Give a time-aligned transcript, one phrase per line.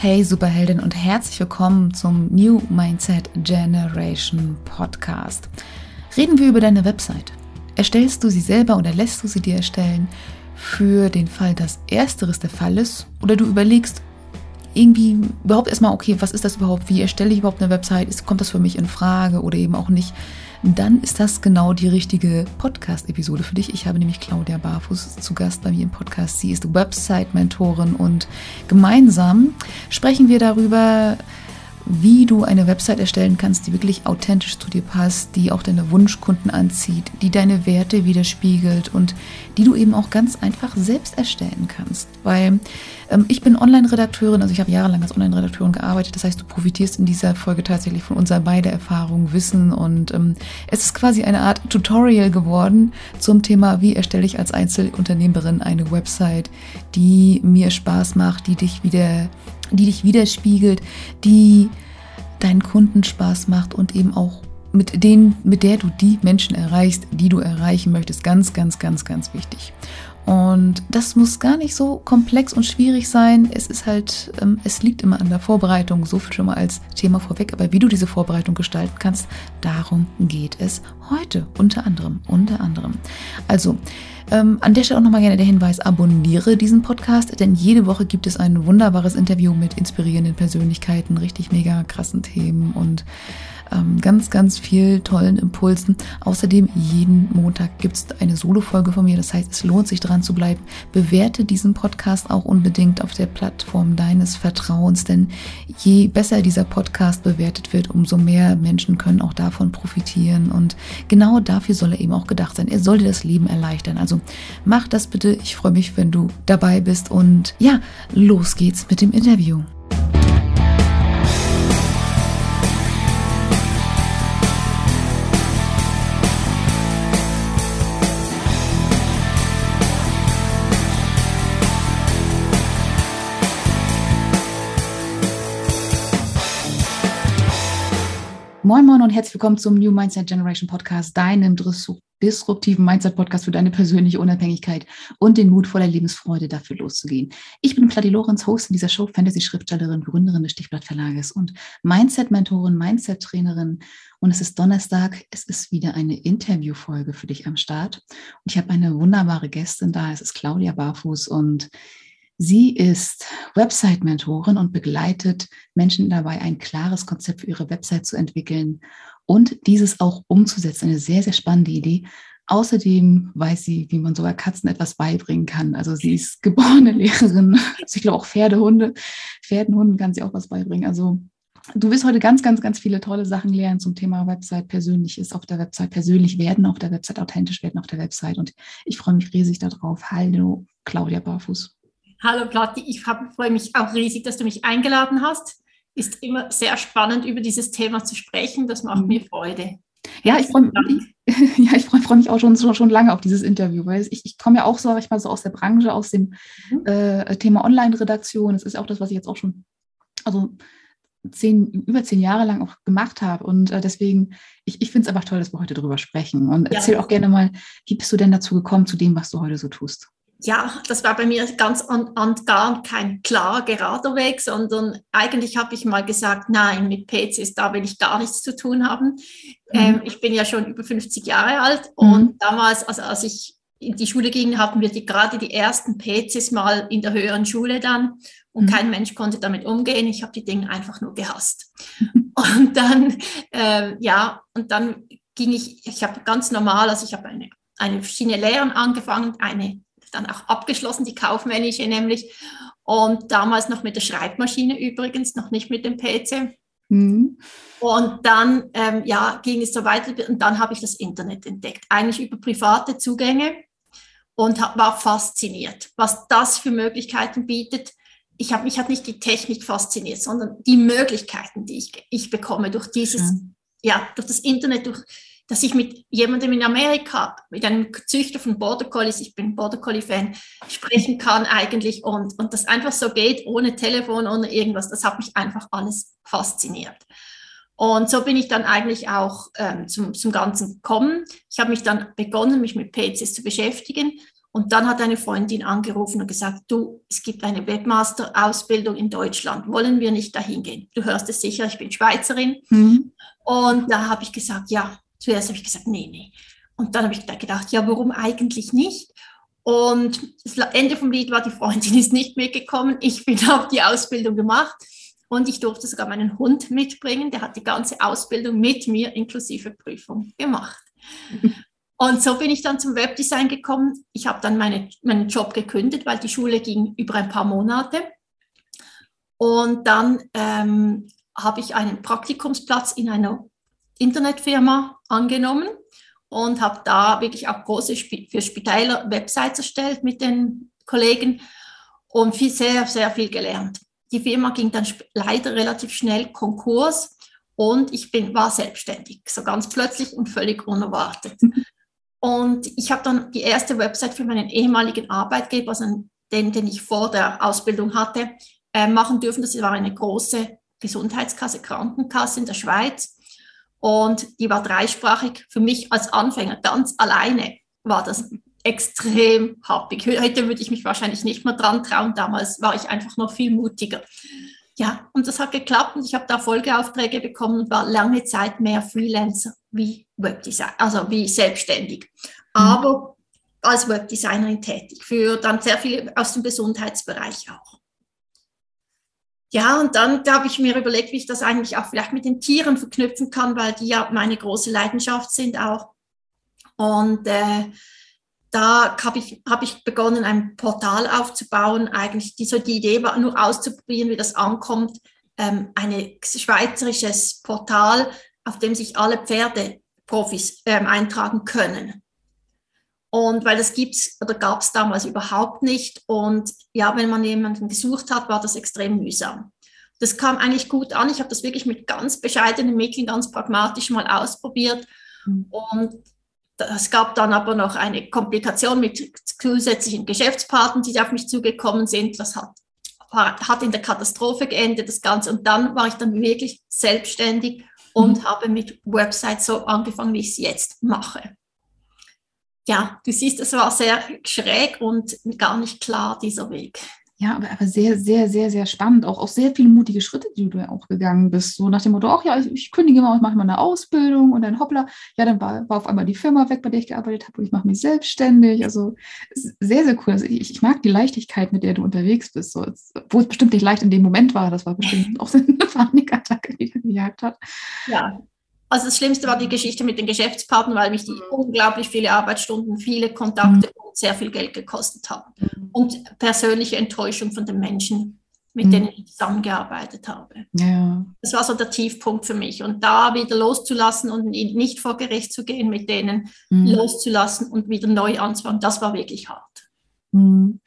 [0.00, 5.48] Hey Superheldin und herzlich willkommen zum New Mindset Generation Podcast.
[6.16, 7.32] Reden wir über deine Website.
[7.74, 10.06] Erstellst du sie selber oder lässt du sie dir erstellen?
[10.54, 14.00] Für den Fall, dass ersteres der Fall ist oder du überlegst,
[14.72, 16.88] irgendwie überhaupt erstmal, okay, was ist das überhaupt?
[16.88, 18.24] Wie erstelle ich überhaupt eine Website?
[18.24, 20.14] kommt das für mich in Frage oder eben auch nicht?
[20.62, 23.72] Dann ist das genau die richtige Podcast-Episode für dich.
[23.72, 26.40] Ich habe nämlich Claudia Barfuß zu Gast bei mir im Podcast.
[26.40, 28.26] Sie ist Website-Mentorin und
[28.66, 29.54] gemeinsam
[29.88, 31.16] sprechen wir darüber,
[31.86, 35.90] wie du eine Website erstellen kannst, die wirklich authentisch zu dir passt, die auch deine
[35.90, 39.14] Wunschkunden anzieht, die deine Werte widerspiegelt und
[39.58, 42.08] die du eben auch ganz einfach selbst erstellen kannst.
[42.22, 42.60] Weil
[43.10, 46.14] ähm, ich bin Online-Redakteurin, also ich habe jahrelang als Online-Redakteurin gearbeitet.
[46.14, 50.36] Das heißt, du profitierst in dieser Folge tatsächlich von unserer beide Erfahrung, Wissen und ähm,
[50.68, 55.90] es ist quasi eine Art Tutorial geworden zum Thema, wie erstelle ich als Einzelunternehmerin eine
[55.90, 56.50] Website,
[56.94, 59.28] die mir Spaß macht, die dich wieder
[59.70, 60.80] die dich widerspiegelt,
[61.24, 61.68] die
[62.38, 64.40] deinen Kunden Spaß macht und eben auch
[64.72, 68.22] mit denen, mit der du die Menschen erreichst, die du erreichen möchtest.
[68.22, 69.72] Ganz, ganz, ganz, ganz wichtig.
[70.28, 73.48] Und das muss gar nicht so komplex und schwierig sein.
[73.50, 76.82] Es ist halt, ähm, es liegt immer an der Vorbereitung, so viel schon mal als
[76.94, 77.54] Thema vorweg.
[77.54, 79.26] Aber wie du diese Vorbereitung gestalten kannst,
[79.62, 81.46] darum geht es heute.
[81.56, 82.94] Unter anderem, unter anderem.
[83.46, 83.78] Also,
[84.30, 88.04] ähm, an der Stelle auch nochmal gerne der Hinweis, abonniere diesen Podcast, denn jede Woche
[88.04, 93.06] gibt es ein wunderbares Interview mit inspirierenden Persönlichkeiten, richtig mega krassen Themen und
[93.72, 95.96] ähm, ganz, ganz viel tollen Impulsen.
[96.20, 99.16] Außerdem jeden Montag gibt es eine Solo-Folge von mir.
[99.16, 100.60] Das heißt, es lohnt sich dran zu bleiben.
[100.92, 105.28] Bewerte diesen Podcast auch unbedingt auf der Plattform deines Vertrauens, denn
[105.78, 110.50] je besser dieser Podcast bewertet wird, umso mehr Menschen können auch davon profitieren.
[110.50, 110.76] Und
[111.08, 112.68] genau dafür soll er eben auch gedacht sein.
[112.68, 113.98] Er soll dir das Leben erleichtern.
[113.98, 114.20] Also
[114.64, 115.38] mach das bitte.
[115.42, 117.10] Ich freue mich, wenn du dabei bist.
[117.10, 117.80] Und ja,
[118.12, 119.62] los geht's mit dem Interview.
[138.68, 141.56] Moin Moin und herzlich willkommen zum New Mindset Generation Podcast, deinem
[142.22, 144.84] disruptiven Mindset-Podcast für deine persönliche Unabhängigkeit
[145.18, 147.30] und den Mut voller Lebensfreude dafür loszugehen.
[147.62, 153.78] Ich bin Platti Lorenz, Host in dieser Show, Fantasy-Schriftstellerin, Gründerin des Stichblatt-Verlages und Mindset-Mentorin, Mindset-Trainerin.
[154.20, 158.02] Und es ist Donnerstag, es ist wieder eine Interviewfolge für dich am Start.
[158.44, 161.70] Und ich habe eine wunderbare Gästin da, es ist Claudia Barfuß und
[162.40, 163.26] Sie ist
[163.56, 168.80] Website-Mentorin und begleitet Menschen dabei, ein klares Konzept für ihre Website zu entwickeln
[169.26, 170.86] und dieses auch umzusetzen.
[170.86, 172.06] Eine sehr, sehr spannende Idee.
[172.46, 175.74] Außerdem weiß sie, wie man sogar Katzen etwas beibringen kann.
[175.74, 177.58] Also sie ist geborene Lehrerin.
[177.82, 178.94] Also ich glaube auch Pferde, Hunde.
[179.44, 180.86] Pferden, Hunden kann sie auch was beibringen.
[180.86, 181.20] Also
[181.74, 185.44] du wirst heute ganz, ganz, ganz viele tolle Sachen lernen zum Thema Website, persönliches auf
[185.44, 188.38] der Website, persönlich werden auf der Website, authentisch werden auf der Website.
[188.38, 190.04] Und ich freue mich riesig darauf.
[190.12, 191.77] Hallo, Claudia Barfuß.
[192.20, 195.62] Hallo Platti, ich freue mich auch riesig, dass du mich eingeladen hast.
[195.94, 198.66] Ist immer sehr spannend, über dieses Thema zu sprechen.
[198.66, 199.06] Das macht mhm.
[199.06, 199.78] mir Freude.
[200.24, 201.14] Ja, ich freue mich,
[201.58, 204.24] ja, ich freu, freu mich auch schon, schon, schon lange auf dieses Interview, weil ich,
[204.24, 206.34] ich komme ja auch, sage ich mal, so aus der Branche, aus dem
[206.70, 206.86] mhm.
[206.86, 208.54] äh, Thema Online-Redaktion.
[208.54, 209.64] Das ist auch das, was ich jetzt auch schon,
[210.24, 210.56] also
[211.30, 213.44] zehn, über zehn Jahre lang auch gemacht habe.
[213.44, 216.48] Und äh, deswegen, ich, ich finde es einfach toll, dass wir heute darüber sprechen.
[216.48, 217.00] Und erzähl ja.
[217.00, 217.52] auch gerne mal,
[217.86, 220.08] wie bist du denn dazu gekommen, zu dem, was du heute so tust?
[220.40, 225.56] Ja, das war bei mir ganz und, und gar kein klar gerader Weg, sondern eigentlich
[225.56, 229.16] habe ich mal gesagt, nein, mit PCs, da will ich gar nichts zu tun haben.
[229.72, 229.80] Mhm.
[229.80, 232.12] Ähm, ich bin ja schon über 50 Jahre alt mhm.
[232.12, 235.98] und damals, also als ich in die Schule ging, hatten wir die, gerade die ersten
[235.98, 238.14] PCs mal in der höheren Schule dann
[238.52, 238.70] und mhm.
[238.70, 240.06] kein Mensch konnte damit umgehen.
[240.06, 241.72] Ich habe die Dinge einfach nur gehasst.
[242.34, 243.16] und dann,
[243.52, 248.02] äh, ja, und dann ging ich, ich habe ganz normal, also ich habe eine, eine
[248.02, 252.34] verschiedene Lehren angefangen, eine dann auch abgeschlossen, die kaufmännische nämlich.
[252.82, 256.56] Und damals noch mit der Schreibmaschine übrigens, noch nicht mit dem PC.
[256.88, 257.38] Mhm.
[257.80, 261.84] Und dann ähm, ja, ging es so weiter und dann habe ich das Internet entdeckt,
[261.88, 263.64] eigentlich über private Zugänge
[264.34, 267.92] und hab, war fasziniert, was das für Möglichkeiten bietet.
[268.36, 272.70] Ich habe mich hat nicht die Technik fasziniert, sondern die Möglichkeiten, die ich, ich bekomme
[272.70, 273.54] durch dieses, mhm.
[273.82, 275.04] ja, durch das Internet, durch
[275.48, 279.78] dass ich mit jemandem in Amerika, mit einem Züchter von Border Collies, ich bin Border
[279.78, 280.34] Collie Fan,
[280.68, 284.90] sprechen kann eigentlich und, und das einfach so geht, ohne Telefon, ohne irgendwas.
[284.90, 286.96] Das hat mich einfach alles fasziniert.
[287.76, 291.24] Und so bin ich dann eigentlich auch ähm, zum, zum Ganzen gekommen.
[291.50, 294.18] Ich habe mich dann begonnen, mich mit PCs zu beschäftigen
[294.50, 299.68] Und dann hat eine Freundin angerufen und gesagt, du, es gibt eine Webmaster-Ausbildung in Deutschland,
[299.68, 300.90] wollen wir nicht dahin gehen?
[300.94, 302.56] Du hörst es sicher, ich bin Schweizerin.
[302.68, 303.12] Mhm.
[303.44, 306.32] Und da habe ich gesagt, ja, zuerst habe ich gesagt, nee, nee.
[306.76, 309.12] Und dann habe ich gedacht, ja, warum eigentlich nicht?
[309.62, 312.96] Und das Ende vom Lied war, die Freundin ist nicht mitgekommen.
[313.00, 314.76] Ich bin auf die Ausbildung gemacht
[315.28, 317.30] und ich durfte sogar meinen Hund mitbringen.
[317.30, 320.82] Der hat die ganze Ausbildung mit mir inklusive Prüfung gemacht.
[322.00, 324.04] Und so bin ich dann zum Webdesign gekommen.
[324.12, 328.04] Ich habe dann meine, meinen Job gekündigt, weil die Schule ging über ein paar Monate.
[329.36, 333.44] Und dann ähm, habe ich einen Praktikumsplatz in einer
[333.98, 335.68] Internetfirma angenommen
[336.28, 341.40] und habe da wirklich auch große für Spitäler Websites erstellt mit den Kollegen
[342.08, 343.80] und viel, sehr, sehr viel gelernt.
[344.10, 347.16] Die Firma ging dann leider relativ schnell Konkurs
[347.56, 351.38] und ich bin, war selbstständig, so ganz plötzlich und völlig unerwartet.
[352.20, 356.82] Und ich habe dann die erste Website für meinen ehemaligen Arbeitgeber, also den, den ich
[356.82, 358.30] vor der Ausbildung hatte,
[358.72, 359.42] äh, machen dürfen.
[359.42, 363.17] Das war eine große Gesundheitskasse, Krankenkasse in der Schweiz.
[363.80, 365.46] Und die war dreisprachig.
[365.50, 368.30] Für mich als Anfänger ganz alleine war das
[368.64, 370.06] extrem happig.
[370.06, 372.14] Heute würde ich mich wahrscheinlich nicht mehr dran trauen.
[372.14, 374.02] Damals war ich einfach noch viel mutiger.
[374.76, 378.60] Ja, und das hat geklappt und ich habe da Folgeaufträge bekommen und war lange Zeit
[378.60, 382.08] mehr Freelancer wie Webdesigner, also wie selbstständig.
[382.54, 382.62] Mhm.
[382.62, 383.16] Aber
[383.60, 387.77] als Webdesignerin tätig, für dann sehr viel aus dem Gesundheitsbereich auch.
[389.50, 392.40] Ja, und dann habe ich mir überlegt, wie ich das eigentlich auch vielleicht mit den
[392.40, 395.94] Tieren verknüpfen kann, weil die ja meine große Leidenschaft sind auch.
[396.76, 397.70] Und äh,
[398.50, 401.88] da habe ich, hab ich begonnen, ein Portal aufzubauen.
[401.88, 404.98] Eigentlich die, so die Idee war nur auszuprobieren, wie das ankommt.
[405.38, 408.10] Ähm, ein schweizerisches Portal,
[408.44, 412.02] auf dem sich alle Pferdeprofis ähm, eintragen können.
[413.10, 416.02] Und weil das gibt's oder gab es damals überhaupt nicht.
[416.06, 419.52] Und ja, wenn man jemanden gesucht hat, war das extrem mühsam.
[419.98, 421.10] Das kam eigentlich gut an.
[421.10, 424.86] Ich habe das wirklich mit ganz bescheidenen Mitteln, ganz pragmatisch mal ausprobiert.
[425.24, 425.46] Mhm.
[425.50, 425.94] Und
[426.58, 429.00] es gab dann aber noch eine Komplikation mit
[429.40, 432.20] zusätzlichen Geschäftspartnern, die auf mich zugekommen sind.
[432.20, 432.50] Das hat,
[433.10, 435.30] hat in der Katastrophe geendet, das Ganze.
[435.30, 437.64] Und dann war ich dann wirklich selbstständig
[437.94, 438.24] und mhm.
[438.24, 441.37] habe mit Websites so angefangen, wie ich es jetzt mache
[442.68, 446.78] ja, du siehst, es war sehr schräg und gar nicht klar, dieser Weg.
[447.20, 449.04] Ja, aber, aber sehr, sehr, sehr, sehr spannend.
[449.04, 451.56] Auch, auch sehr viele mutige Schritte, die du ja auch gegangen bist.
[451.56, 454.30] So nach dem Motto, ach ja, ich, ich kündige mal, ich mache mal eine Ausbildung
[454.30, 454.86] und dann hoppla,
[455.16, 457.46] ja, dann war, war auf einmal die Firma weg, bei der ich gearbeitet habe und
[457.46, 458.62] ich mache mich selbstständig.
[458.62, 458.94] Also
[459.34, 460.12] sehr, sehr cool.
[460.12, 462.52] Also ich, ich mag die Leichtigkeit, mit der du unterwegs bist.
[462.52, 462.64] So,
[463.10, 465.56] wo es bestimmt nicht leicht in dem Moment war, das war bestimmt auch so eine
[465.56, 467.36] Panikattacke, die er gejagt hat.
[467.88, 468.20] Ja,
[468.68, 471.22] also das Schlimmste war die Geschichte mit den Geschäftspartnern, weil mich die mhm.
[471.30, 473.88] unglaublich viele Arbeitsstunden, viele Kontakte mhm.
[473.88, 475.32] und sehr viel Geld gekostet haben.
[475.38, 475.70] Mhm.
[475.72, 478.20] Und persönliche Enttäuschung von den Menschen,
[478.52, 478.70] mit mhm.
[478.70, 480.34] denen ich zusammengearbeitet habe.
[480.52, 481.04] Ja.
[481.22, 482.62] Das war so der Tiefpunkt für mich.
[482.62, 486.66] Und da wieder loszulassen und nicht vor Gericht zu gehen mit denen, mhm.
[486.66, 489.70] loszulassen und wieder neu anzufangen, das war wirklich hart.
[490.12, 490.60] Mhm.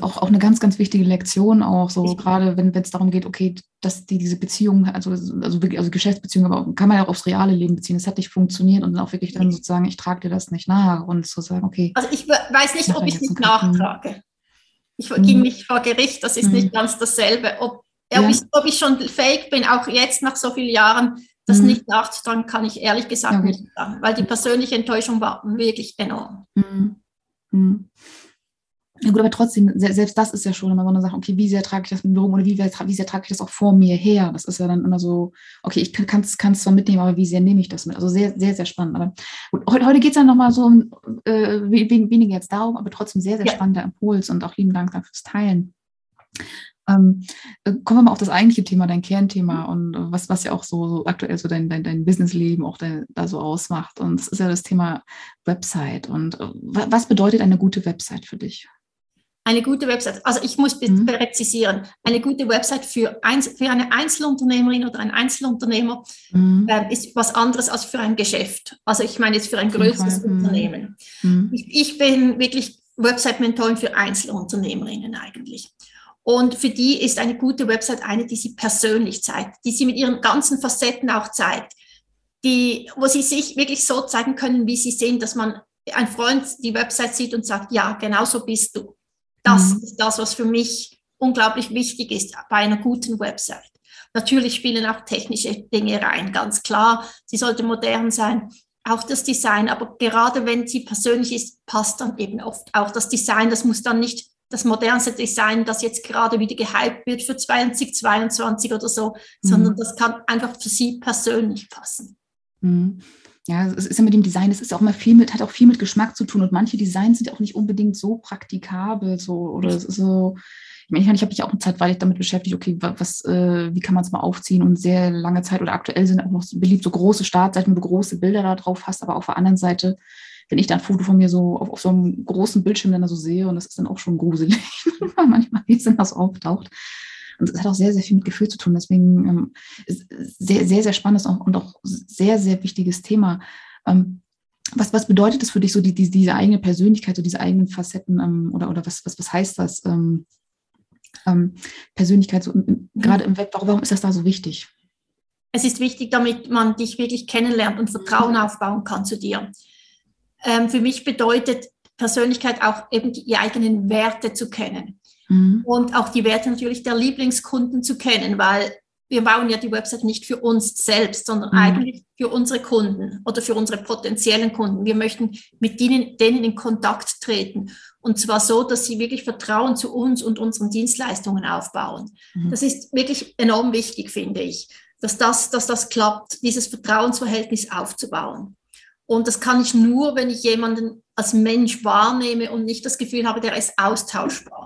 [0.00, 3.54] Auch, auch eine ganz, ganz wichtige Lektion, auch so gerade wenn es darum geht, okay,
[3.86, 7.54] dass die diese Beziehung, also, also, also Geschäftsbeziehungen, aber kann man ja auch aufs reale
[7.54, 7.96] Leben beziehen.
[7.96, 10.66] Das hat nicht funktioniert und dann auch wirklich dann sozusagen, ich trage dir das nicht
[10.66, 11.92] nach und zu sagen, okay.
[11.94, 14.22] Also ich weiß nicht, ob ich es nicht nachtrage.
[14.96, 15.22] Ich mhm.
[15.22, 16.54] ging nicht vor Gericht, das ist mhm.
[16.54, 17.58] nicht ganz dasselbe.
[17.60, 17.82] Ob,
[18.12, 18.20] ja.
[18.20, 21.66] ob, ich, ob, ich, schon fake bin, auch jetzt nach so vielen Jahren, das mhm.
[21.66, 23.46] nicht nachzutragen, kann ich ehrlich gesagt okay.
[23.46, 26.46] nicht sagen, weil die persönliche Enttäuschung war wirklich enorm.
[29.00, 29.06] Mhm.
[29.06, 29.06] Mhm.
[29.06, 31.62] Ja gut, aber trotzdem, selbst das ist ja schon, wenn man sagt, okay, wie sehr
[31.62, 33.72] trage ich das mit mir rum oder wie, wie sehr trage ich das auch vor
[33.72, 34.30] mir her?
[34.32, 37.40] Das ist ja dann immer so, okay, ich kann es zwar mitnehmen, aber wie sehr
[37.40, 37.96] nehme ich das mit?
[37.96, 38.96] Also sehr, sehr, sehr spannend.
[38.96, 39.14] Aber
[39.52, 40.90] gut, heute, heute geht es ja nochmal so um,
[41.24, 43.52] äh, weniger jetzt darum, aber trotzdem sehr, sehr ja.
[43.52, 45.74] spannender Impuls und auch lieben Dank fürs Teilen.
[46.88, 47.24] Ähm,
[47.64, 50.62] äh, kommen wir mal auf das eigentliche Thema, dein Kernthema und was, was ja auch
[50.62, 53.98] so, so aktuell so dein, dein, dein Businessleben auch da, da so ausmacht.
[53.98, 55.02] Und es ist ja das Thema
[55.44, 56.08] Website.
[56.08, 58.68] Und äh, was bedeutet eine gute Website für dich?
[59.46, 61.06] Eine gute Website, also ich muss mhm.
[61.06, 66.66] präzisieren, eine gute Website für, ein, für eine Einzelunternehmerin oder ein Einzelunternehmer mhm.
[66.68, 68.76] äh, ist was anderes als für ein Geschäft.
[68.84, 70.32] Also ich meine jetzt für ein größeres mhm.
[70.32, 70.96] Unternehmen.
[71.22, 71.50] Mhm.
[71.52, 75.70] Ich, ich, bin wirklich Website-Mentorin für Einzelunternehmerinnen eigentlich.
[76.24, 79.94] Und für die ist eine gute Website eine, die sie persönlich zeigt, die sie mit
[79.94, 81.72] ihren ganzen Facetten auch zeigt,
[82.42, 85.60] die, wo sie sich wirklich so zeigen können, wie sie sind, dass man
[85.94, 88.95] ein Freund die Website sieht und sagt, ja, genau so bist du.
[89.46, 89.82] Das mhm.
[89.84, 93.70] ist das, was für mich unglaublich wichtig ist bei einer guten Website.
[94.12, 97.08] Natürlich spielen auch technische Dinge rein, ganz klar.
[97.26, 98.50] Sie sollte modern sein,
[98.84, 103.08] auch das Design, aber gerade wenn sie persönlich ist, passt dann eben oft auch das
[103.08, 103.50] Design.
[103.50, 108.72] Das muss dann nicht das modernste Design, das jetzt gerade wieder gehypt wird für 2022
[108.72, 109.10] oder so,
[109.42, 109.48] mhm.
[109.48, 112.16] sondern das kann einfach für sie persönlich passen.
[112.60, 113.00] Mhm.
[113.48, 115.50] Ja, es ist ja mit dem Design, es ist auch mal viel mit, hat auch
[115.50, 119.50] viel mit Geschmack zu tun und manche Designs sind auch nicht unbedingt so praktikabel, so
[119.50, 120.36] oder so.
[120.86, 123.80] Ich meine, ich habe mich auch eine Zeit weil damit beschäftigt, okay, was, äh, wie
[123.80, 126.58] kann man es mal aufziehen und sehr lange Zeit oder aktuell sind auch noch so
[126.58, 129.56] beliebt so große Startseiten, wo du große Bilder da drauf hast, aber auf der anderen
[129.56, 129.96] Seite,
[130.48, 133.06] wenn ich dann ein Foto von mir so auf, auf so einem großen Bildschirm dann
[133.06, 134.58] so sehe und das ist dann auch schon gruselig,
[135.16, 136.68] manchmal, wie es dann das auftaucht.
[137.38, 138.74] Und es hat auch sehr, sehr viel mit Gefühl zu tun.
[138.74, 139.52] Deswegen ähm,
[139.86, 143.40] sehr, sehr, sehr spannendes und auch sehr, sehr wichtiges Thema.
[143.86, 144.22] Ähm,
[144.74, 147.68] was, was bedeutet das für dich, so die, die, diese eigene Persönlichkeit, so diese eigenen
[147.68, 149.84] Facetten ähm, oder, oder was, was, was heißt das?
[149.84, 150.26] Ähm,
[151.26, 151.54] ähm,
[151.94, 152.52] Persönlichkeit, so,
[152.94, 154.68] gerade im Web, warum ist das da so wichtig?
[155.52, 159.50] Es ist wichtig, damit man dich wirklich kennenlernt und Vertrauen aufbauen kann zu dir.
[160.44, 161.66] Ähm, für mich bedeutet
[161.96, 165.00] Persönlichkeit auch eben die eigenen Werte zu kennen.
[165.28, 165.62] Mhm.
[165.64, 168.72] Und auch die Werte natürlich der Lieblingskunden zu kennen, weil
[169.08, 171.58] wir bauen ja die Website nicht für uns selbst, sondern mhm.
[171.58, 174.84] eigentlich für unsere Kunden oder für unsere potenziellen Kunden.
[174.84, 177.70] Wir möchten mit denen, denen in Kontakt treten.
[178.00, 182.10] Und zwar so, dass sie wirklich Vertrauen zu uns und unseren Dienstleistungen aufbauen.
[182.34, 182.50] Mhm.
[182.50, 184.68] Das ist wirklich enorm wichtig, finde ich,
[185.00, 188.56] dass das, dass das klappt, dieses Vertrauensverhältnis aufzubauen.
[189.06, 193.26] Und das kann ich nur, wenn ich jemanden als Mensch wahrnehme und nicht das Gefühl
[193.26, 194.65] habe, der ist austauschbar.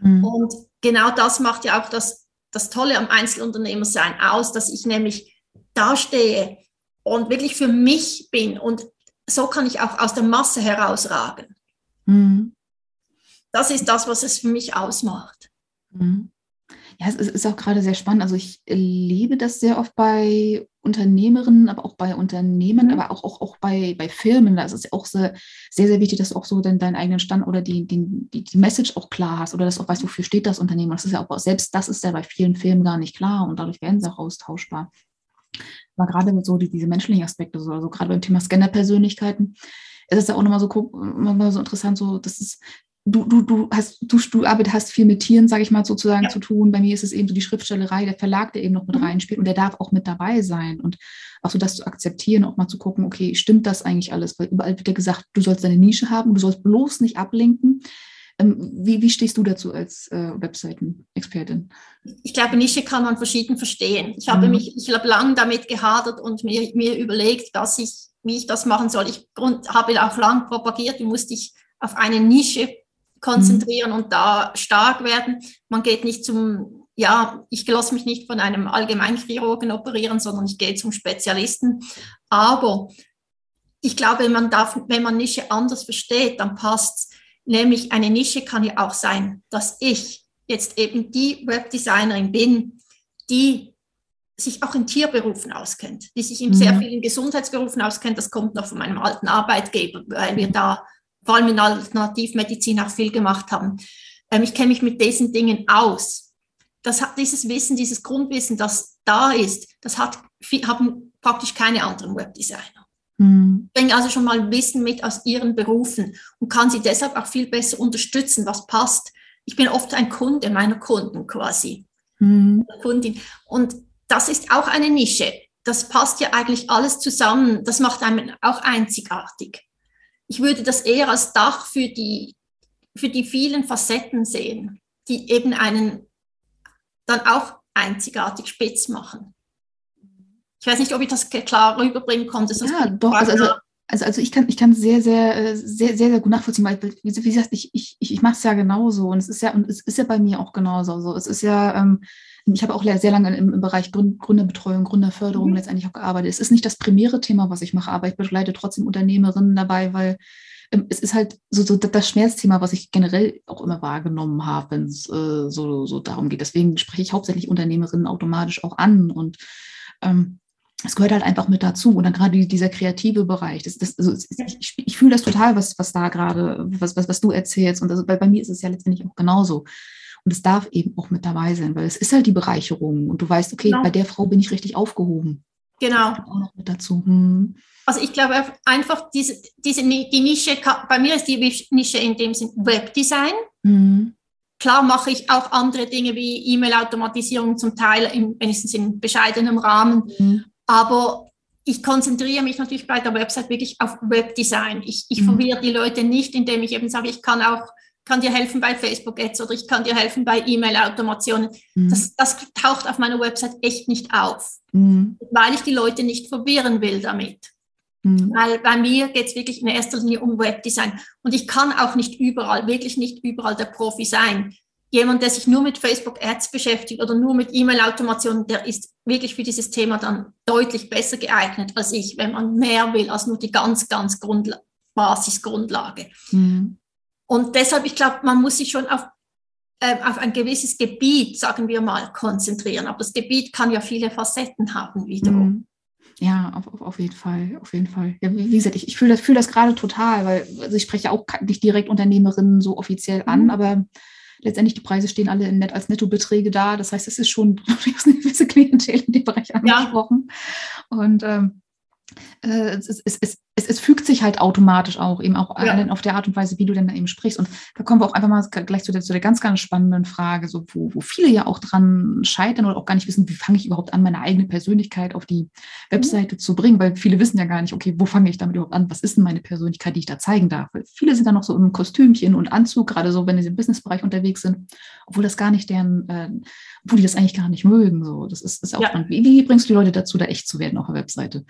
[0.00, 0.24] Mhm.
[0.24, 5.42] Und genau das macht ja auch das, das Tolle am Einzelunternehmersein aus, dass ich nämlich
[5.74, 6.58] dastehe
[7.02, 8.58] und wirklich für mich bin.
[8.58, 8.86] Und
[9.28, 11.54] so kann ich auch aus der Masse herausragen.
[12.06, 12.54] Mhm.
[13.52, 15.50] Das ist das, was es für mich ausmacht.
[15.90, 16.30] Mhm.
[17.00, 18.22] Ja, es ist auch gerade sehr spannend.
[18.22, 22.98] Also ich erlebe das sehr oft bei Unternehmerinnen, aber auch bei Unternehmen, mhm.
[22.98, 24.56] aber auch, auch, auch bei, bei Firmen.
[24.56, 25.34] Da ist es auch sehr,
[25.70, 28.42] sehr, sehr wichtig, dass du auch so den, deinen eigenen Stand oder die, die, die,
[28.42, 30.90] die Message auch klar hast oder dass du auch weißt, wofür steht das Unternehmen.
[30.90, 33.60] Das ist ja auch, selbst das ist ja bei vielen Firmen gar nicht klar und
[33.60, 34.90] dadurch werden sie auch austauschbar.
[35.96, 39.54] Aber gerade mit so die, diese menschlichen Aspekte, so, also gerade beim Thema Scanner-Persönlichkeiten,
[40.10, 42.58] ist es ja auch nochmal so, immer so interessant, so, dass es
[43.10, 46.24] du, du, du hast, du, du arbeitest, hast viel mit Tieren, sage ich mal, sozusagen
[46.24, 46.28] ja.
[46.28, 46.70] zu tun.
[46.70, 49.04] Bei mir ist es eben so die Schriftstellerei, der Verlag, der eben noch mit mhm.
[49.04, 50.80] reinspielt und der darf auch mit dabei sein.
[50.80, 50.98] Und
[51.42, 54.38] auch so das zu akzeptieren, auch mal zu gucken, okay, stimmt das eigentlich alles?
[54.38, 57.80] Weil überall wird ja gesagt, du sollst deine Nische haben, du sollst bloß nicht ablenken.
[58.38, 61.70] Ähm, wie, wie stehst du dazu als äh, Webseiten-Expertin?
[62.22, 64.14] Ich glaube, Nische kann man verschieden verstehen.
[64.16, 64.54] Ich habe mhm.
[64.54, 68.66] mich, ich habe lange damit gehadert und mir, mir überlegt, dass ich, wie ich das
[68.66, 69.08] machen soll.
[69.08, 72.68] Ich grund, habe auch lang propagiert, du musst dich auf eine Nische
[73.20, 75.40] konzentrieren und da stark werden.
[75.68, 80.58] Man geht nicht zum, ja, ich lasse mich nicht von einem Allgemeinchirurgen operieren, sondern ich
[80.58, 81.80] gehe zum Spezialisten.
[82.28, 82.88] Aber
[83.80, 87.12] ich glaube, man darf, wenn man Nische anders versteht, dann passt
[87.48, 92.78] Nämlich eine Nische kann ja auch sein, dass ich jetzt eben die Webdesignerin bin,
[93.30, 93.72] die
[94.36, 96.54] sich auch in Tierberufen auskennt, die sich in mhm.
[96.54, 98.18] sehr vielen Gesundheitsberufen auskennt.
[98.18, 100.84] Das kommt noch von meinem alten Arbeitgeber, weil wir da
[101.24, 103.76] vor allem in Alternativmedizin auch viel gemacht haben.
[104.30, 106.32] Ähm, ich kenne mich mit diesen Dingen aus.
[106.82, 110.18] Das hat dieses Wissen, dieses Grundwissen, das da ist, das hat,
[110.66, 112.86] haben praktisch keine anderen Webdesigner.
[113.18, 113.70] Mhm.
[113.74, 117.48] Bringen also schon mal Wissen mit aus ihren Berufen und kann sie deshalb auch viel
[117.48, 119.12] besser unterstützen, was passt.
[119.44, 121.86] Ich bin oft ein Kunde meiner Kunden quasi.
[122.20, 122.66] Mhm.
[122.82, 123.20] Kundin.
[123.46, 123.74] Und
[124.06, 125.32] das ist auch eine Nische.
[125.64, 127.64] Das passt ja eigentlich alles zusammen.
[127.64, 129.67] Das macht einen auch einzigartig
[130.28, 132.36] ich würde das eher als Dach für die,
[132.96, 136.06] für die vielen Facetten sehen, die eben einen
[137.06, 139.34] dann auch einzigartig spitz machen.
[140.60, 142.54] Ich weiß nicht, ob ich das klar rüberbringen konnte.
[142.66, 143.12] Ja, doch.
[143.12, 143.54] Also,
[143.90, 147.16] also, also, ich kann ich kann sehr, sehr, sehr, sehr, sehr gut nachvollziehen, weil, wie,
[147.16, 149.08] wie gesagt, ich, ich, ich mache es ja genauso.
[149.08, 151.00] Und es ist ja, und es ist ja bei mir auch genauso.
[151.00, 151.16] So.
[151.16, 152.00] Es ist ja, ähm,
[152.44, 155.56] ich habe auch sehr lange im, im Bereich Gründerbetreuung, Gründerförderung mhm.
[155.56, 156.30] letztendlich auch gearbeitet.
[156.30, 159.92] Es ist nicht das primäre Thema, was ich mache, aber ich begleite trotzdem Unternehmerinnen dabei,
[159.94, 160.18] weil
[160.70, 164.72] ähm, es ist halt so, so das Schmerzthema, was ich generell auch immer wahrgenommen habe,
[164.72, 166.42] wenn es äh, so, so darum geht.
[166.42, 169.38] Deswegen spreche ich hauptsächlich Unternehmerinnen automatisch auch an und
[170.02, 170.40] ähm,
[170.84, 171.96] es gehört halt einfach mit dazu.
[171.96, 173.64] Und dann gerade dieser kreative Bereich.
[173.64, 177.20] Das, das, also ich, ich fühle das total, was, was da gerade, was, was, was
[177.20, 177.82] du erzählst.
[177.82, 179.64] Und also bei, bei mir ist es ja letztendlich auch genauso.
[180.24, 183.10] Und es darf eben auch mit dabei sein, weil es ist halt die Bereicherung.
[183.10, 183.82] Und du weißt, okay, genau.
[183.82, 185.44] bei der Frau bin ich richtig aufgehoben.
[185.80, 186.12] Genau.
[186.12, 187.02] Auch noch mit dazu.
[187.04, 187.56] Hm.
[187.86, 190.58] Also ich glaube einfach, diese, diese, die Nische,
[190.88, 191.38] bei mir ist die
[191.70, 193.32] Nische in dem Sinn Webdesign.
[193.62, 194.14] Mhm.
[194.60, 200.02] Klar mache ich auch andere Dinge wie E-Mail-Automatisierung zum Teil, in, wenigstens in bescheidenem Rahmen.
[200.18, 200.44] Mhm.
[200.68, 201.26] Aber
[201.64, 204.82] ich konzentriere mich natürlich bei der Website wirklich auf Webdesign.
[204.84, 205.24] Ich, ich mhm.
[205.24, 207.66] verwirre die Leute nicht, indem ich eben sage, ich kann auch
[208.08, 211.50] kann dir helfen bei Facebook Ads oder ich kann dir helfen bei E-Mail-Automationen.
[211.74, 211.90] Mhm.
[211.90, 215.18] Das, das, taucht auf meiner Website echt nicht auf, mhm.
[215.30, 217.50] weil ich die Leute nicht verwirren will damit.
[218.02, 218.32] Mhm.
[218.34, 220.98] Weil bei mir geht es wirklich in erster Linie um Webdesign.
[221.22, 224.54] Und ich kann auch nicht überall, wirklich nicht überall der Profi sein.
[224.90, 229.34] Jemand, der sich nur mit Facebook Ads beschäftigt oder nur mit E-Mail-Automation, der ist wirklich
[229.34, 233.38] für dieses Thema dann deutlich besser geeignet als ich, wenn man mehr will als nur
[233.38, 234.60] die ganz, ganz Grundla
[234.94, 236.06] Basisgrundlage.
[236.32, 236.78] Mhm.
[237.26, 239.06] Und deshalb, ich glaube, man muss sich schon auf,
[239.80, 242.86] äh, auf ein gewisses Gebiet, sagen wir mal, konzentrieren.
[242.86, 245.48] Aber das Gebiet kann ja viele Facetten haben wiederum.
[245.48, 245.66] Mhm.
[246.20, 248.16] Ja, auf, auf, auf jeden Fall, auf jeden Fall.
[248.20, 250.82] Ja, wie, wie gesagt, ich, ich fühle das, fühl das gerade total, weil also ich
[250.82, 253.50] spreche auch nicht direkt Unternehmerinnen so offiziell an, mhm.
[253.50, 253.84] aber
[254.40, 256.76] letztendlich die Preise stehen alle net, als Nettobeträge da.
[256.76, 257.60] Das heißt, es ist schon
[258.04, 260.28] eine gewisse Klientel in dem Bereich angesprochen.
[260.90, 260.98] Ja.
[260.98, 261.67] Und ähm, äh,
[262.42, 265.86] es, es, es, es, fügt sich halt automatisch auch, eben auch ja.
[265.88, 267.38] auf der Art und Weise, wie du denn da eben sprichst.
[267.38, 270.04] Und da kommen wir auch einfach mal gleich zu der, zu der ganz, ganz spannenden
[270.04, 273.34] Frage, so, wo, wo viele ja auch dran scheitern oder auch gar nicht wissen, wie
[273.34, 275.48] fange ich überhaupt an, meine eigene Persönlichkeit auf die
[275.90, 276.38] Webseite mhm.
[276.38, 278.90] zu bringen, weil viele wissen ja gar nicht, okay, wo fange ich damit überhaupt an?
[278.90, 280.68] Was ist denn meine Persönlichkeit, die ich da zeigen darf?
[280.72, 283.56] Weil viele sind dann noch so im Kostümchen und Anzug, gerade so, wenn sie im
[283.56, 284.70] Businessbereich unterwegs sind,
[285.06, 286.30] obwohl das gar nicht deren, äh,
[286.84, 288.04] obwohl die das eigentlich gar nicht mögen.
[288.04, 288.88] So, das ist, ist auch ja.
[288.88, 289.10] spannend.
[289.10, 291.44] Wie, wie bringst du die Leute dazu, da echt zu werden auf der Webseite?